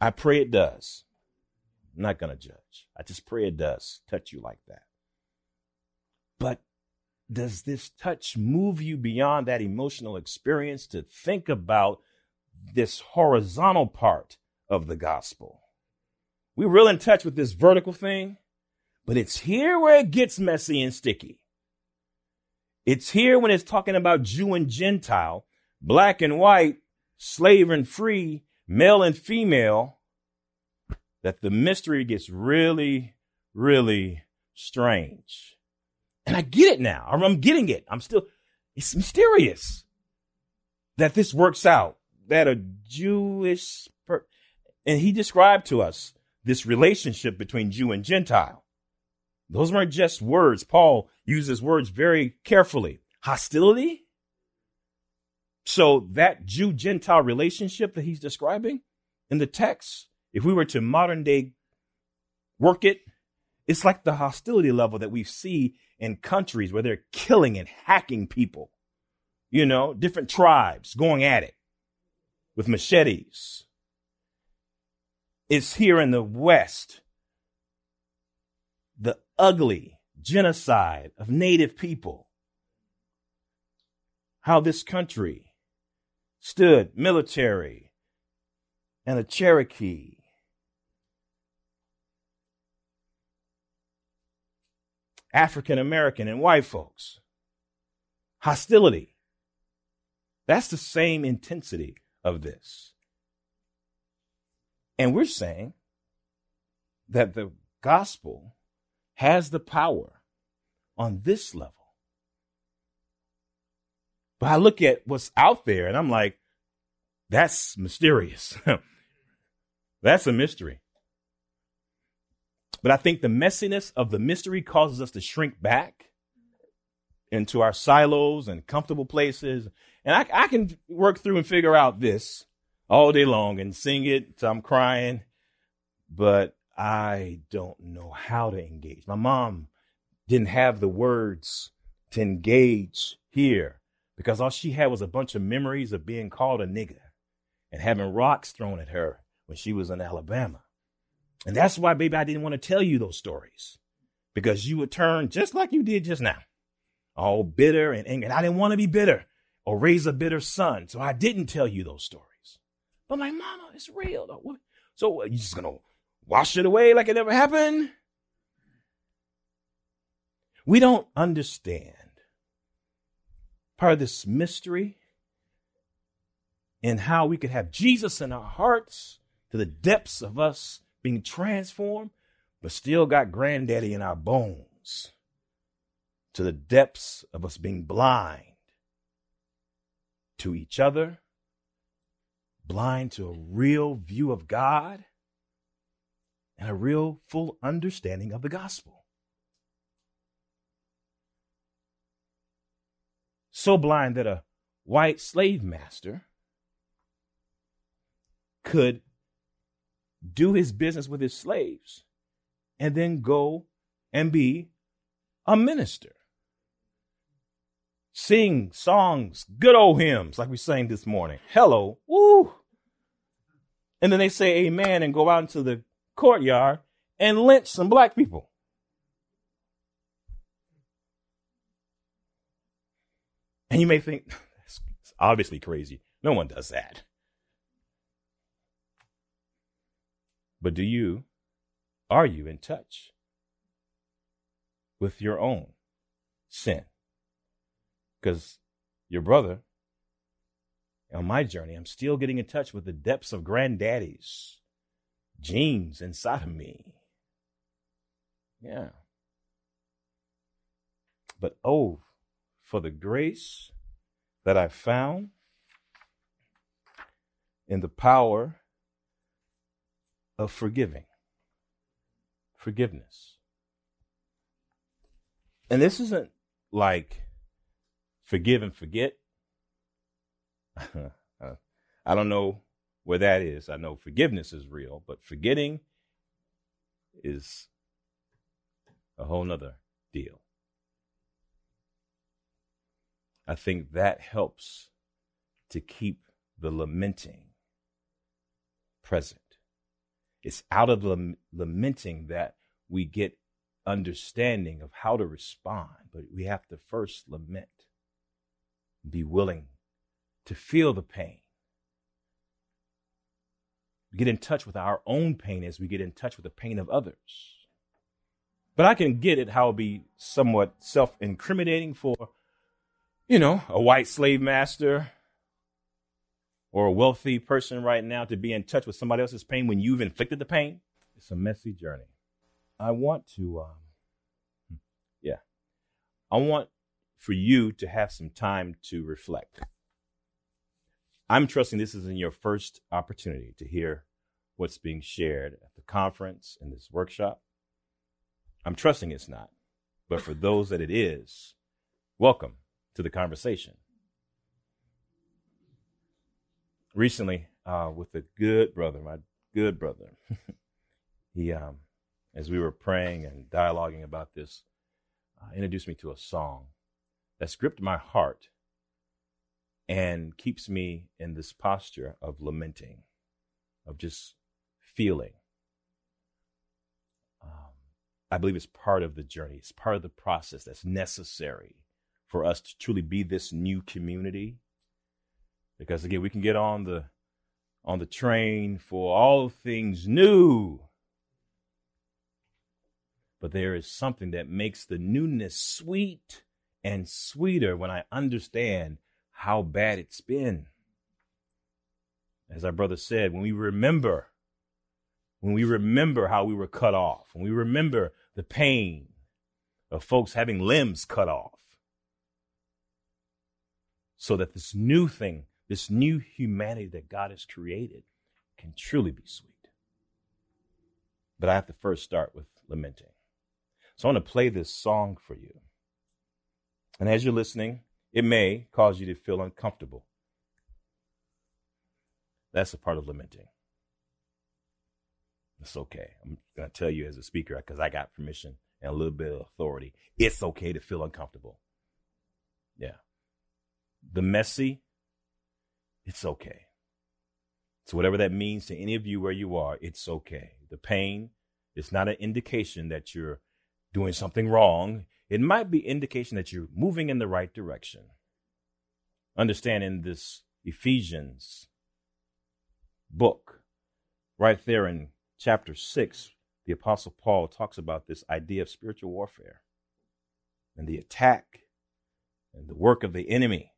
I 0.00 0.11
pray 0.11 0.40
it 0.40 0.52
does. 0.52 1.02
I'm 1.96 2.02
not 2.02 2.18
going 2.18 2.31
to 2.31 2.37
judge. 2.37 2.87
I 2.96 3.02
just 3.02 3.26
pray 3.26 3.48
it 3.48 3.57
does 3.57 4.00
touch 4.09 4.33
you 4.33 4.40
like 4.40 4.61
that. 4.68 4.83
But 6.38 6.61
does 7.31 7.62
this 7.62 7.90
touch 7.90 8.37
move 8.37 8.81
you 8.81 8.96
beyond 8.96 9.46
that 9.46 9.61
emotional 9.61 10.16
experience 10.16 10.87
to 10.88 11.02
think 11.02 11.48
about 11.48 11.98
this 12.74 13.00
horizontal 13.00 13.88
part 13.88 14.37
of 14.68 14.87
the 14.87 14.96
gospel? 14.96 15.62
We're 16.54 16.68
real 16.68 16.87
in 16.87 16.98
touch 16.98 17.24
with 17.24 17.35
this 17.35 17.52
vertical 17.52 17.92
thing, 17.92 18.37
but 19.04 19.16
it's 19.16 19.38
here 19.38 19.81
where 19.81 19.98
it 19.98 20.12
gets 20.12 20.38
messy 20.38 20.81
and 20.81 20.94
sticky. 20.94 21.40
It's 22.88 23.11
here 23.11 23.38
when 23.38 23.51
it's 23.51 23.64
talking 23.64 23.94
about 23.94 24.22
Jew 24.22 24.55
and 24.55 24.66
Gentile, 24.66 25.44
black 25.83 26.22
and 26.22 26.38
white, 26.38 26.79
slave 27.18 27.68
and 27.68 27.87
free, 27.87 28.44
male 28.66 29.03
and 29.03 29.14
female, 29.14 29.98
that 31.22 31.42
the 31.42 31.51
mystery 31.51 32.03
gets 32.07 32.31
really, 32.31 33.14
really 33.53 34.22
strange. 34.55 35.59
And 36.24 36.35
I 36.35 36.40
get 36.40 36.72
it 36.72 36.81
now. 36.81 37.07
I'm 37.12 37.40
getting 37.40 37.68
it. 37.68 37.85
I'm 37.90 38.01
still, 38.01 38.22
it's 38.74 38.96
mysterious 38.96 39.85
that 40.96 41.12
this 41.12 41.35
works 41.35 41.66
out, 41.66 41.98
that 42.29 42.48
a 42.48 42.59
Jewish, 42.88 43.90
per- 44.07 44.24
and 44.87 44.98
he 44.98 45.12
described 45.12 45.66
to 45.66 45.83
us 45.83 46.14
this 46.42 46.64
relationship 46.64 47.37
between 47.37 47.70
Jew 47.70 47.92
and 47.92 48.03
Gentile. 48.03 48.64
Those 49.51 49.72
weren't 49.72 49.92
just 49.92 50.22
words. 50.22 50.64
Paul 50.64 51.11
uses 51.28 51.60
words 51.60 51.90
very 51.90 52.34
carefully. 52.42 53.00
Hostility. 53.20 54.06
So 55.66 56.08
that 56.12 56.46
Jew 56.46 56.72
Gentile 56.72 57.20
relationship 57.20 57.94
that 57.94 58.04
he's 58.04 58.20
describing 58.20 58.80
in 59.28 59.36
the 59.36 59.46
text, 59.46 60.08
if 60.32 60.44
we 60.44 60.54
were 60.54 60.64
to 60.64 60.80
modern 60.80 61.22
day 61.22 61.52
work 62.58 62.84
it, 62.84 63.00
it's 63.66 63.84
like 63.84 64.02
the 64.02 64.16
hostility 64.16 64.72
level 64.72 64.98
that 64.98 65.10
we 65.10 65.22
see 65.22 65.74
in 65.98 66.16
countries 66.16 66.72
where 66.72 66.82
they're 66.82 67.04
killing 67.12 67.58
and 67.58 67.68
hacking 67.68 68.26
people. 68.26 68.70
You 69.50 69.66
know, 69.66 69.92
different 69.92 70.30
tribes 70.30 70.94
going 70.94 71.22
at 71.22 71.42
it 71.42 71.54
with 72.56 72.68
machetes. 72.68 73.66
It's 75.50 75.74
here 75.74 76.00
in 76.00 76.10
the 76.10 76.22
West. 76.22 77.02
The 78.98 79.18
ugly 79.38 79.97
genocide 80.20 81.12
of 81.18 81.28
native 81.28 81.76
people. 81.76 82.28
How 84.40 84.61
this 84.61 84.83
country 84.83 85.52
stood 86.40 86.96
military 86.96 87.90
and 89.04 89.18
a 89.18 89.24
Cherokee 89.24 90.18
African 95.33 95.78
American 95.78 96.28
and 96.28 96.40
white 96.40 96.64
folks. 96.64 97.20
Hostility. 98.40 99.14
That's 100.46 100.68
the 100.68 100.76
same 100.76 101.24
intensity 101.24 101.96
of 102.24 102.42
this. 102.42 102.92
And 104.98 105.14
we're 105.14 105.26
saying 105.26 105.74
that 107.09 107.35
the 107.35 107.52
gospel 107.83 108.57
has 109.18 109.50
the 109.50 109.59
power 109.59 110.12
on 110.96 111.22
this 111.24 111.52
level. 111.52 111.74
But 114.38 114.50
I 114.50 114.57
look 114.57 114.81
at 114.81 115.02
what's 115.07 115.33
out 115.37 115.66
there 115.66 115.88
and 115.88 115.96
I'm 115.96 116.09
like, 116.09 116.38
that's 117.28 117.76
mysterious. 117.76 118.57
that's 120.02 120.28
a 120.28 120.33
mystery. 120.33 120.78
But 122.81 122.92
I 122.92 122.96
think 122.96 123.20
the 123.20 123.26
messiness 123.26 123.92
of 123.96 124.12
the 124.12 124.20
mystery 124.20 124.62
causes 124.62 125.00
us 125.00 125.11
to 125.11 125.20
shrink 125.20 125.61
back 125.61 126.11
into 127.33 127.61
our 127.61 127.72
silos 127.72 128.46
and 128.46 128.68
comfortable 128.68 129.04
places. 129.04 129.66
And 130.04 130.14
I, 130.14 130.26
I 130.33 130.46
can 130.46 130.78
work 130.88 131.18
through 131.18 131.38
and 131.38 131.46
figure 131.46 131.74
out 131.74 131.98
this 131.98 132.44
all 132.88 133.11
day 133.11 133.24
long 133.24 133.59
and 133.59 133.74
sing 133.74 134.04
it 134.04 134.38
till 134.38 134.48
I'm 134.48 134.62
crying, 134.62 135.22
but 136.09 136.54
I 136.78 137.40
don't 137.50 137.78
know 137.80 138.12
how 138.12 138.50
to 138.50 138.64
engage. 138.64 139.04
My 139.08 139.16
mom 139.16 139.66
didn't 140.28 140.48
have 140.48 140.78
the 140.78 140.88
words 140.88 141.72
to 142.12 142.22
engage 142.22 143.16
here 143.28 143.80
because 144.16 144.40
all 144.40 144.50
she 144.50 144.70
had 144.70 144.86
was 144.86 145.02
a 145.02 145.08
bunch 145.08 145.34
of 145.34 145.42
memories 145.42 145.92
of 145.92 146.06
being 146.06 146.30
called 146.30 146.60
a 146.60 146.66
nigger 146.66 147.00
and 147.72 147.82
having 147.82 148.14
rocks 148.14 148.52
thrown 148.52 148.78
at 148.78 148.90
her 148.90 149.20
when 149.46 149.56
she 149.56 149.72
was 149.72 149.90
in 149.90 150.00
Alabama. 150.00 150.60
And 151.44 151.56
that's 151.56 151.78
why, 151.78 151.94
baby, 151.94 152.16
I 152.16 152.24
didn't 152.24 152.42
want 152.42 152.52
to 152.52 152.58
tell 152.58 152.82
you 152.82 152.98
those 152.98 153.16
stories 153.16 153.78
because 154.32 154.68
you 154.68 154.76
would 154.78 154.92
turn 154.92 155.30
just 155.30 155.54
like 155.54 155.72
you 155.72 155.82
did 155.82 156.04
just 156.04 156.22
now, 156.22 156.38
all 157.16 157.42
bitter 157.42 157.92
and 157.92 158.06
angry. 158.06 158.26
And 158.26 158.32
I 158.32 158.40
didn't 158.40 158.56
want 158.56 158.70
to 158.70 158.76
be 158.76 158.86
bitter 158.86 159.26
or 159.64 159.78
raise 159.78 160.06
a 160.06 160.12
bitter 160.12 160.40
son. 160.40 160.86
So 160.86 161.00
I 161.00 161.12
didn't 161.12 161.46
tell 161.46 161.66
you 161.66 161.82
those 161.82 162.04
stories. 162.04 162.58
But 163.08 163.18
my 163.18 163.32
mama, 163.32 163.70
it's 163.74 163.88
real 163.88 164.28
though. 164.28 164.56
So 164.94 165.22
uh, 165.22 165.24
you're 165.24 165.38
just 165.38 165.54
going 165.54 165.64
to 165.64 165.80
wash 166.28 166.56
it 166.56 166.66
away 166.66 166.94
like 166.94 167.08
it 167.08 167.14
never 167.14 167.32
happened? 167.32 167.90
We 170.66 170.80
don't 170.80 171.06
understand 171.16 171.94
part 173.78 173.94
of 173.94 173.98
this 173.98 174.26
mystery 174.26 174.98
and 176.82 177.00
how 177.00 177.26
we 177.26 177.36
could 177.36 177.50
have 177.50 177.70
Jesus 177.70 178.20
in 178.20 178.32
our 178.32 178.44
hearts 178.44 179.18
to 179.50 179.56
the 179.56 179.66
depths 179.66 180.20
of 180.20 180.38
us 180.38 180.80
being 181.02 181.22
transformed, 181.22 182.10
but 182.60 182.72
still 182.72 183.06
got 183.06 183.32
granddaddy 183.32 183.94
in 183.94 184.02
our 184.02 184.16
bones 184.16 185.12
to 186.34 186.42
the 186.42 186.52
depths 186.52 187.24
of 187.32 187.44
us 187.44 187.56
being 187.56 187.84
blind 187.84 188.42
to 190.38 190.54
each 190.54 190.78
other, 190.78 191.18
blind 192.66 193.12
to 193.12 193.28
a 193.28 193.32
real 193.32 193.94
view 193.94 194.30
of 194.30 194.46
God, 194.46 195.04
and 196.59 196.68
a 196.68 196.75
real 196.75 197.21
full 197.29 197.57
understanding 197.62 198.33
of 198.33 198.42
the 198.42 198.49
gospel. 198.49 199.05
So 203.51 203.77
blind 203.77 204.16
that 204.16 204.27
a 204.27 204.42
white 204.85 205.21
slave 205.21 205.62
master 205.62 206.27
could 208.64 209.03
do 210.33 210.53
his 210.53 210.73
business 210.73 211.09
with 211.09 211.21
his 211.21 211.37
slaves, 211.37 212.05
and 212.79 212.94
then 212.94 213.21
go 213.21 213.66
and 214.12 214.33
be 214.33 214.68
a 215.47 215.57
minister. 215.57 216.14
Sing 218.12 218.71
songs, 218.73 219.47
good 219.59 219.77
old 219.77 220.01
hymns 220.01 220.38
like 220.38 220.49
we 220.49 220.57
sang 220.57 220.88
this 220.88 221.07
morning. 221.07 221.38
Hello, 221.51 221.99
woo. 222.07 222.53
And 224.03 224.12
then 224.12 224.18
they 224.18 224.29
say 224.29 224.66
amen 224.66 225.03
and 225.03 225.14
go 225.14 225.29
out 225.29 225.42
into 225.42 225.62
the 225.62 225.83
courtyard 226.18 226.81
and 227.18 227.40
lynch 227.40 227.68
some 227.68 227.88
black 227.88 228.14
people. 228.14 228.50
And 233.70 233.81
you 233.81 233.87
may 233.87 234.00
think, 234.00 234.35
it's 234.66 235.14
obviously 235.18 235.61
crazy. 235.61 236.02
No 236.22 236.33
one 236.33 236.48
does 236.48 236.68
that. 236.70 237.04
But 240.61 240.74
do 240.74 240.83
you, 240.83 241.24
are 242.11 242.26
you 242.26 242.46
in 242.46 242.59
touch 242.59 243.12
with 244.98 245.22
your 245.22 245.38
own 245.38 245.68
sin? 246.48 246.85
Because 248.20 248.59
your 249.09 249.22
brother, 249.22 249.61
on 251.14 251.26
my 251.26 251.44
journey, 251.44 251.75
I'm 251.75 251.87
still 251.87 252.16
getting 252.16 252.38
in 252.38 252.46
touch 252.46 252.75
with 252.75 252.85
the 252.85 252.92
depths 252.92 253.33
of 253.33 253.44
granddaddy's 253.44 254.58
genes 255.40 256.00
inside 256.00 256.42
of 256.42 256.54
me. 256.54 256.94
Yeah. 258.60 258.88
But 261.40 261.56
oh, 261.64 262.00
for 262.64 262.80
the 262.80 262.90
grace 262.90 263.70
that 264.44 264.56
I 264.56 264.68
found 264.68 265.30
in 267.66 267.80
the 267.80 267.88
power 267.88 268.56
of 270.38 270.50
forgiving. 270.50 271.04
Forgiveness. 272.56 273.36
And 275.70 275.82
this 275.82 276.00
isn't 276.00 276.30
like 276.72 277.22
forgive 278.24 278.62
and 278.62 278.74
forget. 278.74 279.14
I 280.76 282.14
don't 282.14 282.28
know 282.28 282.62
where 283.09 283.17
that 283.17 283.40
is. 283.40 283.71
I 283.71 283.79
know 283.79 283.96
forgiveness 283.96 284.52
is 284.52 284.69
real, 284.69 285.02
but 285.06 285.25
forgetting 285.25 285.81
is 287.25 287.69
a 289.17 289.25
whole 289.25 289.44
nother 289.44 289.77
deal. 290.13 290.42
I 293.46 293.54
think 293.54 293.92
that 293.92 294.21
helps 294.21 294.90
to 295.71 295.81
keep 295.81 296.21
the 296.61 296.71
lamenting 296.71 297.44
present. 299.02 299.40
It's 300.42 300.65
out 300.71 300.90
of 300.90 301.00
the 301.00 301.37
lamenting 301.50 302.27
that 302.27 302.56
we 302.90 303.06
get 303.06 303.38
understanding 303.87 304.83
of 304.83 304.90
how 304.92 305.17
to 305.17 305.27
respond, 305.27 306.11
but 306.13 306.25
we 306.31 306.44
have 306.44 306.67
to 306.67 306.77
first 306.90 307.25
lament, 307.27 307.87
be 309.09 309.25
willing 309.25 309.69
to 310.44 310.54
feel 310.54 310.92
the 310.92 311.00
pain, 311.00 311.38
get 314.17 314.29
in 314.29 314.38
touch 314.38 314.67
with 314.67 314.77
our 314.77 315.00
own 315.06 315.35
pain 315.35 315.65
as 315.65 315.79
we 315.79 315.87
get 315.87 316.00
in 316.00 316.13
touch 316.13 316.37
with 316.37 316.44
the 316.44 316.50
pain 316.50 316.79
of 316.79 316.88
others. 316.88 317.54
But 318.77 318.87
I 318.87 318.94
can 318.94 319.19
get 319.19 319.38
it 319.38 319.50
how 319.50 319.71
it 319.71 319.77
be 319.77 320.02
somewhat 320.17 320.75
self 320.79 321.17
incriminating 321.21 321.94
for, 321.94 322.15
you 323.27 323.38
know, 323.38 323.63
a 323.69 323.81
white 323.81 324.06
slave 324.06 324.40
master 324.40 325.11
or 326.71 326.87
a 326.87 326.92
wealthy 326.92 327.38
person 327.38 327.83
right 327.83 328.04
now 328.04 328.25
to 328.25 328.37
be 328.37 328.52
in 328.52 328.63
touch 328.63 328.87
with 328.87 328.96
somebody 328.96 329.23
else's 329.23 329.44
pain 329.44 329.67
when 329.67 329.81
you've 329.81 330.00
inflicted 330.00 330.38
the 330.38 330.44
pain. 330.44 330.81
It's 331.17 331.31
a 331.31 331.37
messy 331.37 331.73
journey. 331.73 332.04
I 332.79 332.92
want 332.92 333.27
to, 333.35 333.61
um, 333.61 334.79
yeah, 335.21 335.38
I 336.31 336.37
want 336.37 336.69
for 337.17 337.33
you 337.33 337.73
to 337.73 337.88
have 337.88 338.13
some 338.13 338.31
time 338.31 338.77
to 338.85 339.04
reflect. 339.04 339.61
I'm 341.31 341.46
trusting 341.46 341.79
this 341.79 341.94
is 341.94 342.06
in 342.06 342.16
your 342.16 342.31
first 342.31 342.81
opportunity 342.90 343.54
to 343.58 343.68
hear 343.68 344.04
what's 344.56 344.79
being 344.79 345.02
shared 345.02 345.52
at 345.62 345.74
the 345.76 345.83
conference 345.83 346.56
and 346.58 346.72
this 346.72 346.88
workshop. 346.90 347.42
I'm 348.64 348.74
trusting 348.74 349.12
it's 349.12 349.29
not, 349.29 349.50
but 350.08 350.22
for 350.22 350.33
those 350.33 350.70
that 350.70 350.81
it 350.81 350.90
is, 350.90 351.52
welcome 352.18 352.54
to 352.94 353.02
the 353.02 353.10
conversation. 353.10 353.74
Recently, 356.94 357.48
uh, 357.66 357.90
with 357.94 358.14
a 358.14 358.24
good 358.38 358.74
brother, 358.74 359.00
my 359.00 359.16
good 359.54 359.79
brother, 359.79 360.14
he, 361.35 361.52
um, 361.52 361.76
as 362.35 362.50
we 362.50 362.58
were 362.58 362.72
praying 362.72 363.26
and 363.26 363.50
dialoguing 363.50 364.02
about 364.02 364.35
this, 364.35 364.62
uh, 365.42 365.54
introduced 365.54 365.88
me 365.88 365.94
to 365.96 366.10
a 366.10 366.16
song 366.16 366.68
that's 367.38 367.54
gripped 367.54 367.83
my 367.83 367.98
heart 367.98 368.48
and 369.88 370.36
keeps 370.36 370.68
me 370.68 371.04
in 371.18 371.34
this 371.34 371.52
posture 371.52 372.16
of 372.20 372.40
lamenting, 372.40 373.02
of 373.86 373.96
just 373.96 374.34
feeling. 374.80 375.32
Um, 377.42 377.72
I 378.30 378.38
believe 378.38 378.56
it's 378.56 378.66
part 378.66 379.02
of 379.02 379.14
the 379.14 379.22
journey, 379.22 379.56
it's 379.56 379.72
part 379.72 379.96
of 379.96 380.02
the 380.02 380.08
process 380.10 380.64
that's 380.64 380.84
necessary 380.84 381.76
for 382.26 382.44
us 382.44 382.60
to 382.60 382.76
truly 382.78 383.00
be 383.00 383.22
this 383.22 383.52
new 383.52 383.80
community. 383.80 384.58
Because 385.78 386.04
again, 386.04 386.20
we 386.20 386.30
can 386.30 386.42
get 386.42 386.56
on 386.56 386.84
the 386.84 387.04
on 387.84 387.98
the 388.00 388.06
train 388.06 388.76
for 388.76 389.16
all 389.16 389.48
things 389.48 390.06
new. 390.06 390.80
But 393.40 393.52
there 393.52 393.74
is 393.74 393.90
something 393.90 394.32
that 394.32 394.48
makes 394.48 394.84
the 394.84 394.98
newness 394.98 395.56
sweet 395.56 396.42
and 396.84 397.08
sweeter 397.08 397.76
when 397.76 397.90
I 397.90 398.04
understand 398.10 398.98
how 399.38 399.62
bad 399.62 400.00
it's 400.00 400.20
been. 400.20 400.66
As 402.50 402.64
our 402.64 402.72
brother 402.72 402.96
said, 402.96 403.32
when 403.32 403.40
we 403.40 403.52
remember, 403.52 404.26
when 405.38 405.52
we 405.52 405.62
remember 405.62 406.26
how 406.26 406.42
we 406.42 406.54
were 406.54 406.66
cut 406.66 406.92
off, 406.92 407.28
when 407.34 407.44
we 407.44 407.50
remember 407.50 408.12
the 408.34 408.42
pain 408.42 409.10
of 409.92 410.02
folks 410.02 410.32
having 410.32 410.58
limbs 410.58 411.04
cut 411.04 411.28
off, 411.28 411.52
so 414.16 414.36
that 414.36 414.54
this 414.54 414.74
new 414.74 415.06
thing, 415.06 415.44
this 415.68 415.88
new 415.88 416.18
humanity 416.18 416.88
that 416.88 417.08
God 417.08 417.30
has 417.30 417.44
created 417.44 418.02
can 418.56 418.72
truly 418.76 419.12
be 419.12 419.22
sweet. 419.24 419.52
But 421.38 421.48
I 421.48 421.54
have 421.54 421.66
to 421.66 421.74
first 421.74 422.02
start 422.02 422.34
with 422.34 422.46
lamenting. 422.68 423.12
So 423.94 424.08
I 424.08 424.12
want 424.12 424.26
to 424.26 424.32
play 424.32 424.48
this 424.48 424.74
song 424.74 425.16
for 425.16 425.36
you. 425.36 425.60
And 426.98 427.08
as 427.08 427.24
you're 427.24 427.32
listening, 427.32 427.82
it 428.13 428.25
may 428.25 428.69
cause 428.73 429.00
you 429.00 429.06
to 429.06 429.15
feel 429.15 429.40
uncomfortable. 429.42 430.04
That's 432.52 432.73
a 432.73 432.79
part 432.79 432.98
of 432.98 433.06
lamenting. 433.06 433.46
It's 435.61 435.77
okay. 435.77 436.11
I'm 436.25 436.38
going 436.56 436.71
to 436.71 436.73
tell 436.73 436.90
you 436.90 437.06
as 437.06 437.17
a 437.17 437.23
speaker 437.23 437.56
because 437.56 437.81
I 437.81 437.88
got 437.88 438.15
permission 438.15 438.56
and 438.81 438.90
a 438.90 438.94
little 438.94 439.13
bit 439.13 439.33
of 439.33 439.40
authority. 439.40 439.92
It's 440.17 440.42
okay 440.42 440.73
to 440.73 440.81
feel 440.81 441.02
uncomfortable. 441.02 441.61
Yeah. 442.79 442.96
The 444.13 444.23
messy, 444.23 444.83
it's 446.06 446.25
okay. 446.25 446.63
So, 447.87 447.96
whatever 447.96 448.19
that 448.19 448.33
means 448.33 448.67
to 448.67 448.77
any 448.77 448.94
of 448.94 449.06
you 449.06 449.21
where 449.21 449.33
you 449.33 449.56
are, 449.56 449.79
it's 449.81 450.09
okay. 450.09 450.52
The 450.71 450.77
pain 450.77 451.31
is 451.75 451.90
not 451.90 452.09
an 452.09 452.17
indication 452.21 452.88
that 452.88 453.15
you're 453.15 453.40
doing 453.92 454.13
something 454.13 454.48
wrong 454.48 455.06
it 455.29 455.40
might 455.40 455.70
be 455.70 455.87
indication 455.87 456.37
that 456.37 456.52
you're 456.52 456.68
moving 456.74 457.10
in 457.10 457.18
the 457.18 457.29
right 457.29 457.52
direction. 457.52 458.02
Understanding 459.37 460.02
this 460.02 460.42
Ephesians 460.64 461.68
book, 463.10 463.60
right 464.38 464.64
there 464.64 464.87
in 464.87 465.08
chapter 465.38 465.74
6, 465.74 466.31
the 466.66 466.72
Apostle 466.72 467.14
Paul 467.22 467.48
talks 467.48 467.79
about 467.79 468.06
this 468.06 468.24
idea 468.29 468.62
of 468.62 468.68
spiritual 468.68 469.10
warfare 469.10 469.62
and 470.76 470.87
the 470.87 470.96
attack 470.96 471.60
and 472.54 472.68
the 472.68 472.74
work 472.74 473.04
of 473.04 473.12
the 473.12 473.31
enemy. 473.31 473.72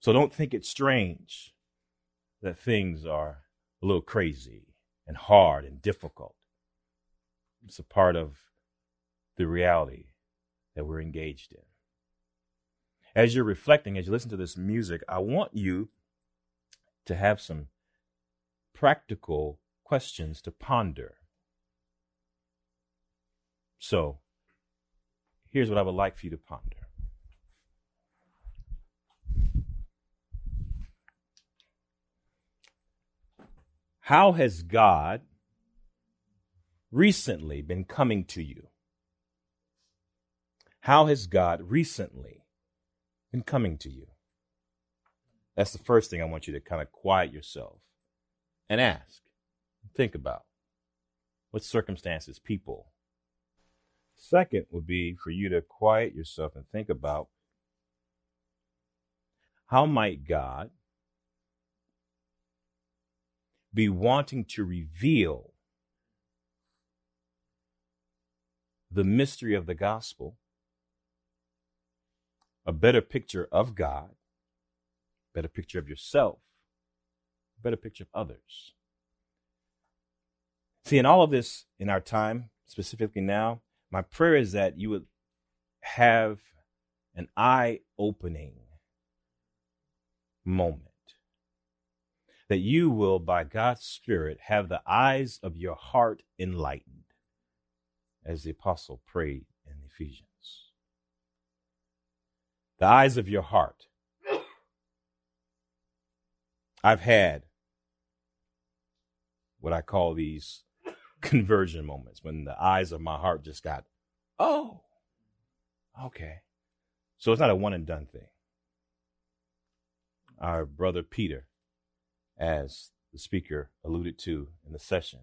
So 0.00 0.12
don't 0.12 0.34
think 0.34 0.52
it's 0.52 0.68
strange 0.68 1.54
that 2.42 2.58
things 2.58 3.06
are 3.06 3.44
a 3.82 3.86
little 3.86 4.02
crazy 4.02 4.74
and 5.06 5.16
hard 5.16 5.64
and 5.64 5.80
difficult. 5.80 6.34
It's 7.64 7.78
a 7.78 7.84
part 7.84 8.16
of 8.16 8.36
the 9.36 9.46
reality 9.46 10.06
that 10.74 10.84
we're 10.84 11.00
engaged 11.00 11.52
in. 11.52 11.62
As 13.14 13.34
you're 13.34 13.44
reflecting, 13.44 13.96
as 13.96 14.06
you 14.06 14.12
listen 14.12 14.30
to 14.30 14.36
this 14.36 14.56
music, 14.56 15.02
I 15.08 15.18
want 15.18 15.54
you 15.54 15.88
to 17.06 17.14
have 17.14 17.40
some 17.40 17.68
practical 18.72 19.60
questions 19.84 20.42
to 20.42 20.50
ponder. 20.50 21.16
So, 23.78 24.18
here's 25.50 25.68
what 25.68 25.78
I 25.78 25.82
would 25.82 25.94
like 25.94 26.16
for 26.16 26.26
you 26.26 26.30
to 26.30 26.38
ponder. 26.38 26.84
How 34.00 34.32
has 34.32 34.62
God 34.62 35.22
recently 36.90 37.62
been 37.62 37.84
coming 37.84 38.24
to 38.26 38.42
you? 38.42 38.68
How 40.84 41.06
has 41.06 41.26
God 41.26 41.62
recently 41.70 42.44
been 43.32 43.40
coming 43.40 43.78
to 43.78 43.90
you? 43.90 44.08
That's 45.56 45.72
the 45.72 45.78
first 45.82 46.10
thing 46.10 46.20
I 46.20 46.26
want 46.26 46.46
you 46.46 46.52
to 46.52 46.60
kind 46.60 46.82
of 46.82 46.92
quiet 46.92 47.32
yourself 47.32 47.78
and 48.68 48.82
ask. 48.82 49.22
Think 49.96 50.14
about 50.14 50.42
what 51.52 51.64
circumstances, 51.64 52.38
people. 52.38 52.92
Second 54.14 54.66
would 54.70 54.86
be 54.86 55.14
for 55.14 55.30
you 55.30 55.48
to 55.48 55.62
quiet 55.62 56.14
yourself 56.14 56.54
and 56.54 56.68
think 56.68 56.90
about 56.90 57.28
how 59.68 59.86
might 59.86 60.28
God 60.28 60.68
be 63.72 63.88
wanting 63.88 64.44
to 64.50 64.64
reveal 64.64 65.54
the 68.90 69.02
mystery 69.02 69.54
of 69.54 69.64
the 69.64 69.74
gospel 69.74 70.36
a 72.66 72.72
better 72.72 73.00
picture 73.00 73.48
of 73.52 73.74
God, 73.74 74.10
better 75.34 75.48
picture 75.48 75.78
of 75.78 75.88
yourself, 75.88 76.38
better 77.62 77.76
picture 77.76 78.04
of 78.04 78.08
others. 78.14 78.72
See, 80.84 80.98
in 80.98 81.06
all 81.06 81.22
of 81.22 81.30
this 81.30 81.66
in 81.78 81.88
our 81.88 82.00
time, 82.00 82.50
specifically 82.66 83.22
now, 83.22 83.60
my 83.90 84.02
prayer 84.02 84.36
is 84.36 84.52
that 84.52 84.78
you 84.78 84.90
would 84.90 85.06
have 85.80 86.40
an 87.14 87.28
eye 87.36 87.80
opening 87.98 88.54
moment. 90.44 90.80
That 92.48 92.58
you 92.58 92.90
will, 92.90 93.18
by 93.18 93.44
God's 93.44 93.84
Spirit, 93.84 94.38
have 94.46 94.68
the 94.68 94.82
eyes 94.86 95.38
of 95.42 95.56
your 95.56 95.74
heart 95.74 96.22
enlightened, 96.38 97.04
as 98.24 98.42
the 98.42 98.50
apostle 98.50 99.00
prayed 99.06 99.46
in 99.66 99.76
Ephesians 99.86 100.28
the 102.78 102.86
eyes 102.86 103.16
of 103.16 103.28
your 103.28 103.42
heart. 103.42 103.86
I've 106.82 107.00
had 107.00 107.44
what 109.60 109.72
I 109.72 109.80
call 109.82 110.14
these 110.14 110.64
conversion 111.22 111.86
moments 111.86 112.22
when 112.22 112.44
the 112.44 112.60
eyes 112.62 112.92
of 112.92 113.00
my 113.00 113.16
heart 113.16 113.44
just 113.44 113.62
got, 113.62 113.84
oh, 114.38 114.82
okay. 116.04 116.38
So 117.18 117.32
it's 117.32 117.40
not 117.40 117.50
a 117.50 117.56
one 117.56 117.72
and 117.74 117.86
done 117.86 118.06
thing. 118.06 118.28
our 120.40 120.66
brother 120.66 121.02
Peter, 121.02 121.46
as 122.38 122.90
the 123.12 123.18
speaker 123.18 123.70
alluded 123.84 124.18
to 124.20 124.48
in 124.66 124.72
the 124.72 124.78
session, 124.78 125.20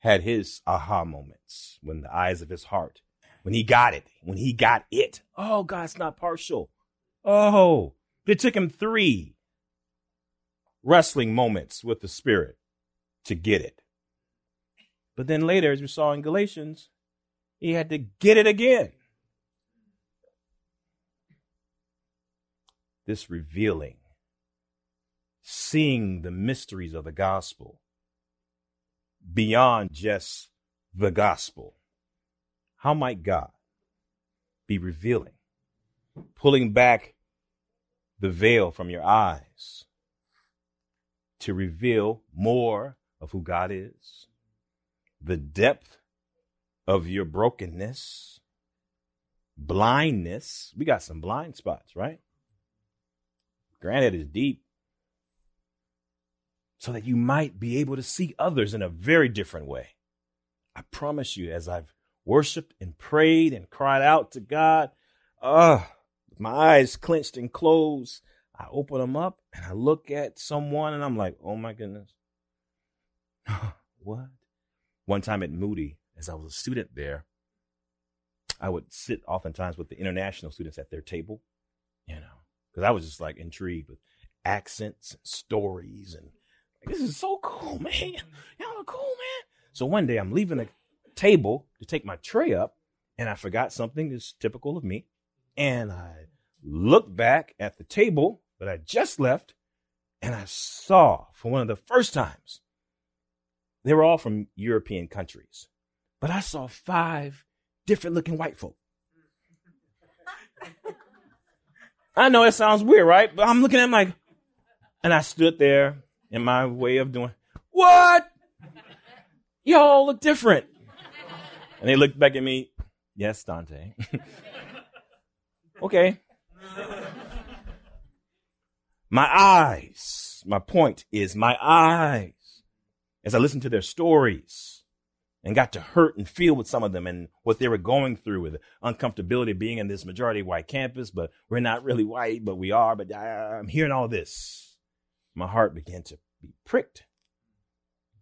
had 0.00 0.22
his 0.22 0.60
aha 0.66 1.04
moments 1.04 1.78
when 1.82 2.00
the 2.02 2.14
eyes 2.14 2.42
of 2.42 2.50
his 2.50 2.64
heart, 2.64 3.00
when 3.42 3.54
he 3.54 3.62
got 3.62 3.94
it, 3.94 4.06
when 4.22 4.38
he 4.38 4.52
got 4.52 4.84
it. 4.90 5.22
Oh, 5.36 5.62
God's 5.62 5.98
not 5.98 6.16
partial. 6.16 6.70
Oh, 7.24 7.94
it 8.26 8.38
took 8.38 8.56
him 8.56 8.68
three 8.68 9.36
wrestling 10.82 11.34
moments 11.34 11.84
with 11.84 12.00
the 12.00 12.08
Spirit 12.08 12.56
to 13.24 13.34
get 13.34 13.62
it. 13.62 13.82
But 15.16 15.26
then 15.26 15.46
later, 15.46 15.72
as 15.72 15.80
we 15.80 15.86
saw 15.86 16.12
in 16.12 16.22
Galatians, 16.22 16.88
he 17.58 17.72
had 17.72 17.90
to 17.90 17.98
get 17.98 18.36
it 18.36 18.46
again. 18.46 18.92
This 23.06 23.28
revealing, 23.28 23.96
seeing 25.42 26.22
the 26.22 26.30
mysteries 26.30 26.94
of 26.94 27.04
the 27.04 27.12
gospel 27.12 27.80
beyond 29.32 29.90
just 29.92 30.50
the 30.94 31.10
gospel. 31.10 31.74
How 32.82 32.94
might 32.94 33.22
God 33.22 33.52
be 34.66 34.76
revealing, 34.76 35.34
pulling 36.34 36.72
back 36.72 37.14
the 38.18 38.28
veil 38.28 38.72
from 38.72 38.90
your 38.90 39.04
eyes 39.04 39.84
to 41.38 41.54
reveal 41.54 42.22
more 42.34 42.96
of 43.20 43.30
who 43.30 43.40
God 43.40 43.70
is, 43.70 44.26
the 45.20 45.36
depth 45.36 45.98
of 46.88 47.06
your 47.06 47.24
brokenness, 47.24 48.40
blindness. 49.56 50.74
We 50.76 50.84
got 50.84 51.04
some 51.04 51.20
blind 51.20 51.54
spots, 51.54 51.94
right? 51.94 52.18
Granted, 53.80 54.16
it's 54.16 54.28
deep. 54.28 54.64
So 56.78 56.90
that 56.90 57.04
you 57.04 57.14
might 57.14 57.60
be 57.60 57.76
able 57.76 57.94
to 57.94 58.02
see 58.02 58.34
others 58.40 58.74
in 58.74 58.82
a 58.82 58.88
very 58.88 59.28
different 59.28 59.66
way. 59.68 59.90
I 60.74 60.82
promise 60.90 61.36
you, 61.36 61.52
as 61.52 61.68
I've 61.68 61.94
worshiped 62.24 62.74
and 62.80 62.96
prayed 62.98 63.52
and 63.52 63.70
cried 63.70 64.02
out 64.02 64.32
to 64.32 64.40
God, 64.40 64.90
uh, 65.40 65.80
my 66.38 66.50
eyes 66.50 66.96
clenched 66.96 67.36
and 67.36 67.52
closed, 67.52 68.20
I 68.58 68.66
open 68.70 69.00
them 69.00 69.16
up 69.16 69.40
and 69.52 69.64
I 69.64 69.72
look 69.72 70.10
at 70.10 70.38
someone 70.38 70.94
and 70.94 71.04
I'm 71.04 71.16
like, 71.16 71.36
oh 71.42 71.56
my 71.56 71.72
goodness. 71.72 72.14
what? 73.98 74.28
One 75.06 75.20
time 75.20 75.42
at 75.42 75.50
Moody, 75.50 75.98
as 76.16 76.28
I 76.28 76.34
was 76.34 76.52
a 76.52 76.56
student 76.56 76.90
there, 76.94 77.24
I 78.60 78.68
would 78.68 78.92
sit 78.92 79.22
oftentimes 79.26 79.76
with 79.76 79.88
the 79.88 79.98
international 79.98 80.52
students 80.52 80.78
at 80.78 80.90
their 80.90 81.00
table, 81.00 81.42
you 82.06 82.14
know, 82.14 82.42
because 82.70 82.84
I 82.84 82.90
was 82.90 83.04
just 83.04 83.20
like 83.20 83.36
intrigued 83.36 83.88
with 83.88 83.98
accents 84.44 85.12
and 85.12 85.20
stories 85.24 86.14
and 86.14 86.30
like, 86.84 86.94
this 86.94 87.02
is 87.02 87.16
so 87.16 87.38
cool, 87.42 87.80
man. 87.80 88.14
Y'all 88.58 88.80
are 88.80 88.84
cool, 88.84 89.00
man. 89.00 89.48
So 89.72 89.86
one 89.86 90.06
day 90.06 90.18
I'm 90.18 90.32
leaving 90.32 90.58
the 90.58 90.68
table 91.22 91.68
to 91.78 91.86
take 91.86 92.04
my 92.04 92.16
tray 92.16 92.52
up 92.52 92.74
and 93.16 93.28
I 93.28 93.34
forgot 93.34 93.72
something 93.72 94.10
that's 94.10 94.32
typical 94.32 94.76
of 94.76 94.82
me. 94.82 95.06
And 95.56 95.92
I 95.92 96.26
looked 96.64 97.14
back 97.14 97.54
at 97.60 97.78
the 97.78 97.84
table 97.84 98.42
that 98.58 98.68
I 98.68 98.78
just 98.78 99.20
left 99.20 99.54
and 100.20 100.34
I 100.34 100.42
saw 100.46 101.26
for 101.32 101.52
one 101.52 101.60
of 101.60 101.68
the 101.68 101.76
first 101.76 102.12
times, 102.12 102.60
they 103.84 103.94
were 103.94 104.02
all 104.02 104.18
from 104.18 104.48
European 104.56 105.06
countries, 105.06 105.68
but 106.20 106.30
I 106.30 106.40
saw 106.40 106.66
five 106.66 107.44
different 107.86 108.14
looking 108.14 108.36
white 108.36 108.58
folk. 108.58 108.76
I 112.16 112.30
know 112.30 112.42
it 112.42 112.52
sounds 112.52 112.82
weird, 112.82 113.06
right? 113.06 113.34
But 113.34 113.46
I'm 113.46 113.62
looking 113.62 113.78
at 113.78 113.82
them 113.82 113.92
like, 113.92 114.12
and 115.04 115.14
I 115.14 115.20
stood 115.20 115.58
there 115.60 116.02
in 116.32 116.42
my 116.42 116.66
way 116.66 116.96
of 116.96 117.12
doing, 117.12 117.30
what? 117.70 118.28
Y'all 119.64 120.06
look 120.06 120.20
different. 120.20 120.66
And 121.82 121.88
they 121.88 121.96
looked 121.96 122.16
back 122.16 122.36
at 122.36 122.42
me, 122.44 122.70
yes, 123.16 123.42
Dante. 123.42 123.94
okay. 125.82 126.20
My 129.10 129.28
eyes, 129.28 130.44
my 130.46 130.60
point 130.60 131.06
is 131.10 131.34
my 131.34 131.58
eyes, 131.60 132.62
as 133.24 133.34
I 133.34 133.38
listened 133.38 133.62
to 133.62 133.68
their 133.68 133.82
stories 133.82 134.84
and 135.42 135.56
got 135.56 135.72
to 135.72 135.80
hurt 135.80 136.16
and 136.16 136.28
feel 136.28 136.54
with 136.54 136.68
some 136.68 136.84
of 136.84 136.92
them 136.92 137.08
and 137.08 137.26
what 137.42 137.58
they 137.58 137.66
were 137.66 137.78
going 137.78 138.14
through 138.14 138.42
with 138.42 138.58
uncomfortability 138.84 139.58
being 139.58 139.78
in 139.78 139.88
this 139.88 140.04
majority 140.04 140.40
white 140.40 140.68
campus, 140.68 141.10
but 141.10 141.32
we're 141.50 141.58
not 141.58 141.82
really 141.82 142.04
white, 142.04 142.44
but 142.44 142.58
we 142.58 142.70
are. 142.70 142.94
But 142.94 143.12
I'm 143.12 143.66
hearing 143.66 143.90
all 143.90 144.06
this. 144.06 144.76
My 145.34 145.48
heart 145.48 145.74
began 145.74 146.04
to 146.04 146.18
be 146.40 146.54
pricked. 146.64 147.06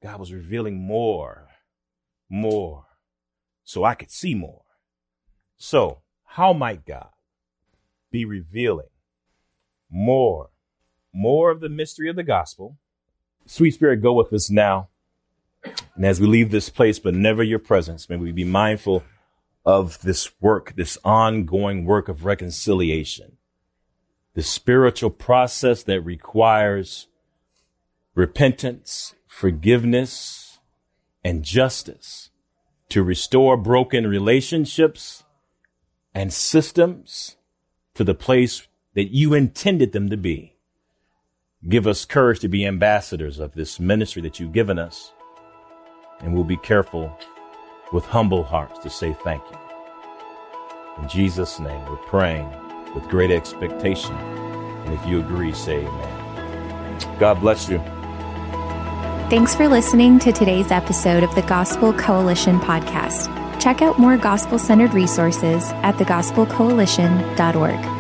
God 0.03 0.19
was 0.19 0.33
revealing 0.33 0.79
more, 0.79 1.49
more, 2.31 2.87
so 3.71 3.85
I 3.85 3.95
could 3.95 4.11
see 4.11 4.35
more. 4.35 4.63
So, 5.57 5.99
how 6.25 6.53
might 6.53 6.85
God 6.85 7.11
be 8.11 8.25
revealing 8.25 8.89
more 9.91 10.51
more 11.13 11.51
of 11.51 11.61
the 11.61 11.69
mystery 11.69 12.09
of 12.09 12.17
the 12.17 12.23
gospel. 12.23 12.77
Sweet 13.47 13.73
Spirit, 13.73 14.03
go 14.03 14.13
with 14.13 14.33
us 14.33 14.51
now. 14.51 14.89
And 15.95 16.07
as 16.07 16.21
we 16.21 16.27
leave 16.27 16.51
this 16.51 16.71
place, 16.71 16.99
but 16.99 17.15
never 17.15 17.43
your 17.43 17.59
presence, 17.59 18.09
may 18.09 18.17
we 18.17 18.33
be 18.33 18.45
mindful 18.45 19.03
of 19.65 20.01
this 20.03 20.31
work, 20.41 20.75
this 20.77 20.97
ongoing 21.05 21.85
work 21.85 22.09
of 22.09 22.25
reconciliation, 22.25 23.37
the 24.35 24.43
spiritual 24.43 25.11
process 25.11 25.83
that 25.83 26.01
requires 26.01 27.09
repentance, 28.15 29.15
forgiveness, 29.27 30.59
and 31.23 31.43
justice 31.43 32.30
to 32.91 33.03
restore 33.03 33.57
broken 33.57 34.07
relationships 34.07 35.25
and 36.15 36.33
systems 36.33 37.37
to 37.95 38.05
the 38.05 38.15
place 38.15 38.67
that 38.95 39.15
you 39.15 39.33
intended 39.35 39.93
them 39.93 40.11
to 40.11 40.17
be. 40.17 40.57
Give 41.69 41.87
us 41.87 42.05
courage 42.05 42.41
to 42.41 42.49
be 42.49 42.67
ambassadors 42.67 43.39
of 43.39 43.55
this 43.55 43.79
ministry 43.79 44.23
that 44.23 44.41
you've 44.41 44.53
given 44.53 44.79
us. 44.79 45.13
And 46.21 46.35
we'll 46.35 46.45
be 46.45 46.57
careful 46.57 47.17
with 47.93 48.05
humble 48.05 48.43
hearts 48.43 48.79
to 48.81 48.91
say 48.91 49.17
thank 49.25 49.43
you. 49.51 49.59
In 51.03 51.09
Jesus' 51.09 51.61
name, 51.61 51.85
we're 51.87 51.97
praying 51.97 52.49
with 52.95 53.09
great 53.09 53.31
expectation. 53.31 54.15
And 54.15 54.95
if 54.95 55.07
you 55.07 55.21
agree, 55.21 55.53
say 55.53 55.85
amen. 55.85 57.19
God 57.19 57.41
bless 57.41 57.69
you. 57.69 57.83
Thanks 59.31 59.55
for 59.55 59.69
listening 59.69 60.19
to 60.21 60.33
today's 60.33 60.73
episode 60.73 61.23
of 61.23 61.33
the 61.37 61.43
Gospel 61.43 61.93
Coalition 61.93 62.59
podcast. 62.59 63.29
Check 63.61 63.81
out 63.81 63.97
more 63.97 64.17
gospel 64.17 64.59
centered 64.59 64.93
resources 64.93 65.71
at 65.85 65.95
thegospelcoalition.org. 65.95 68.00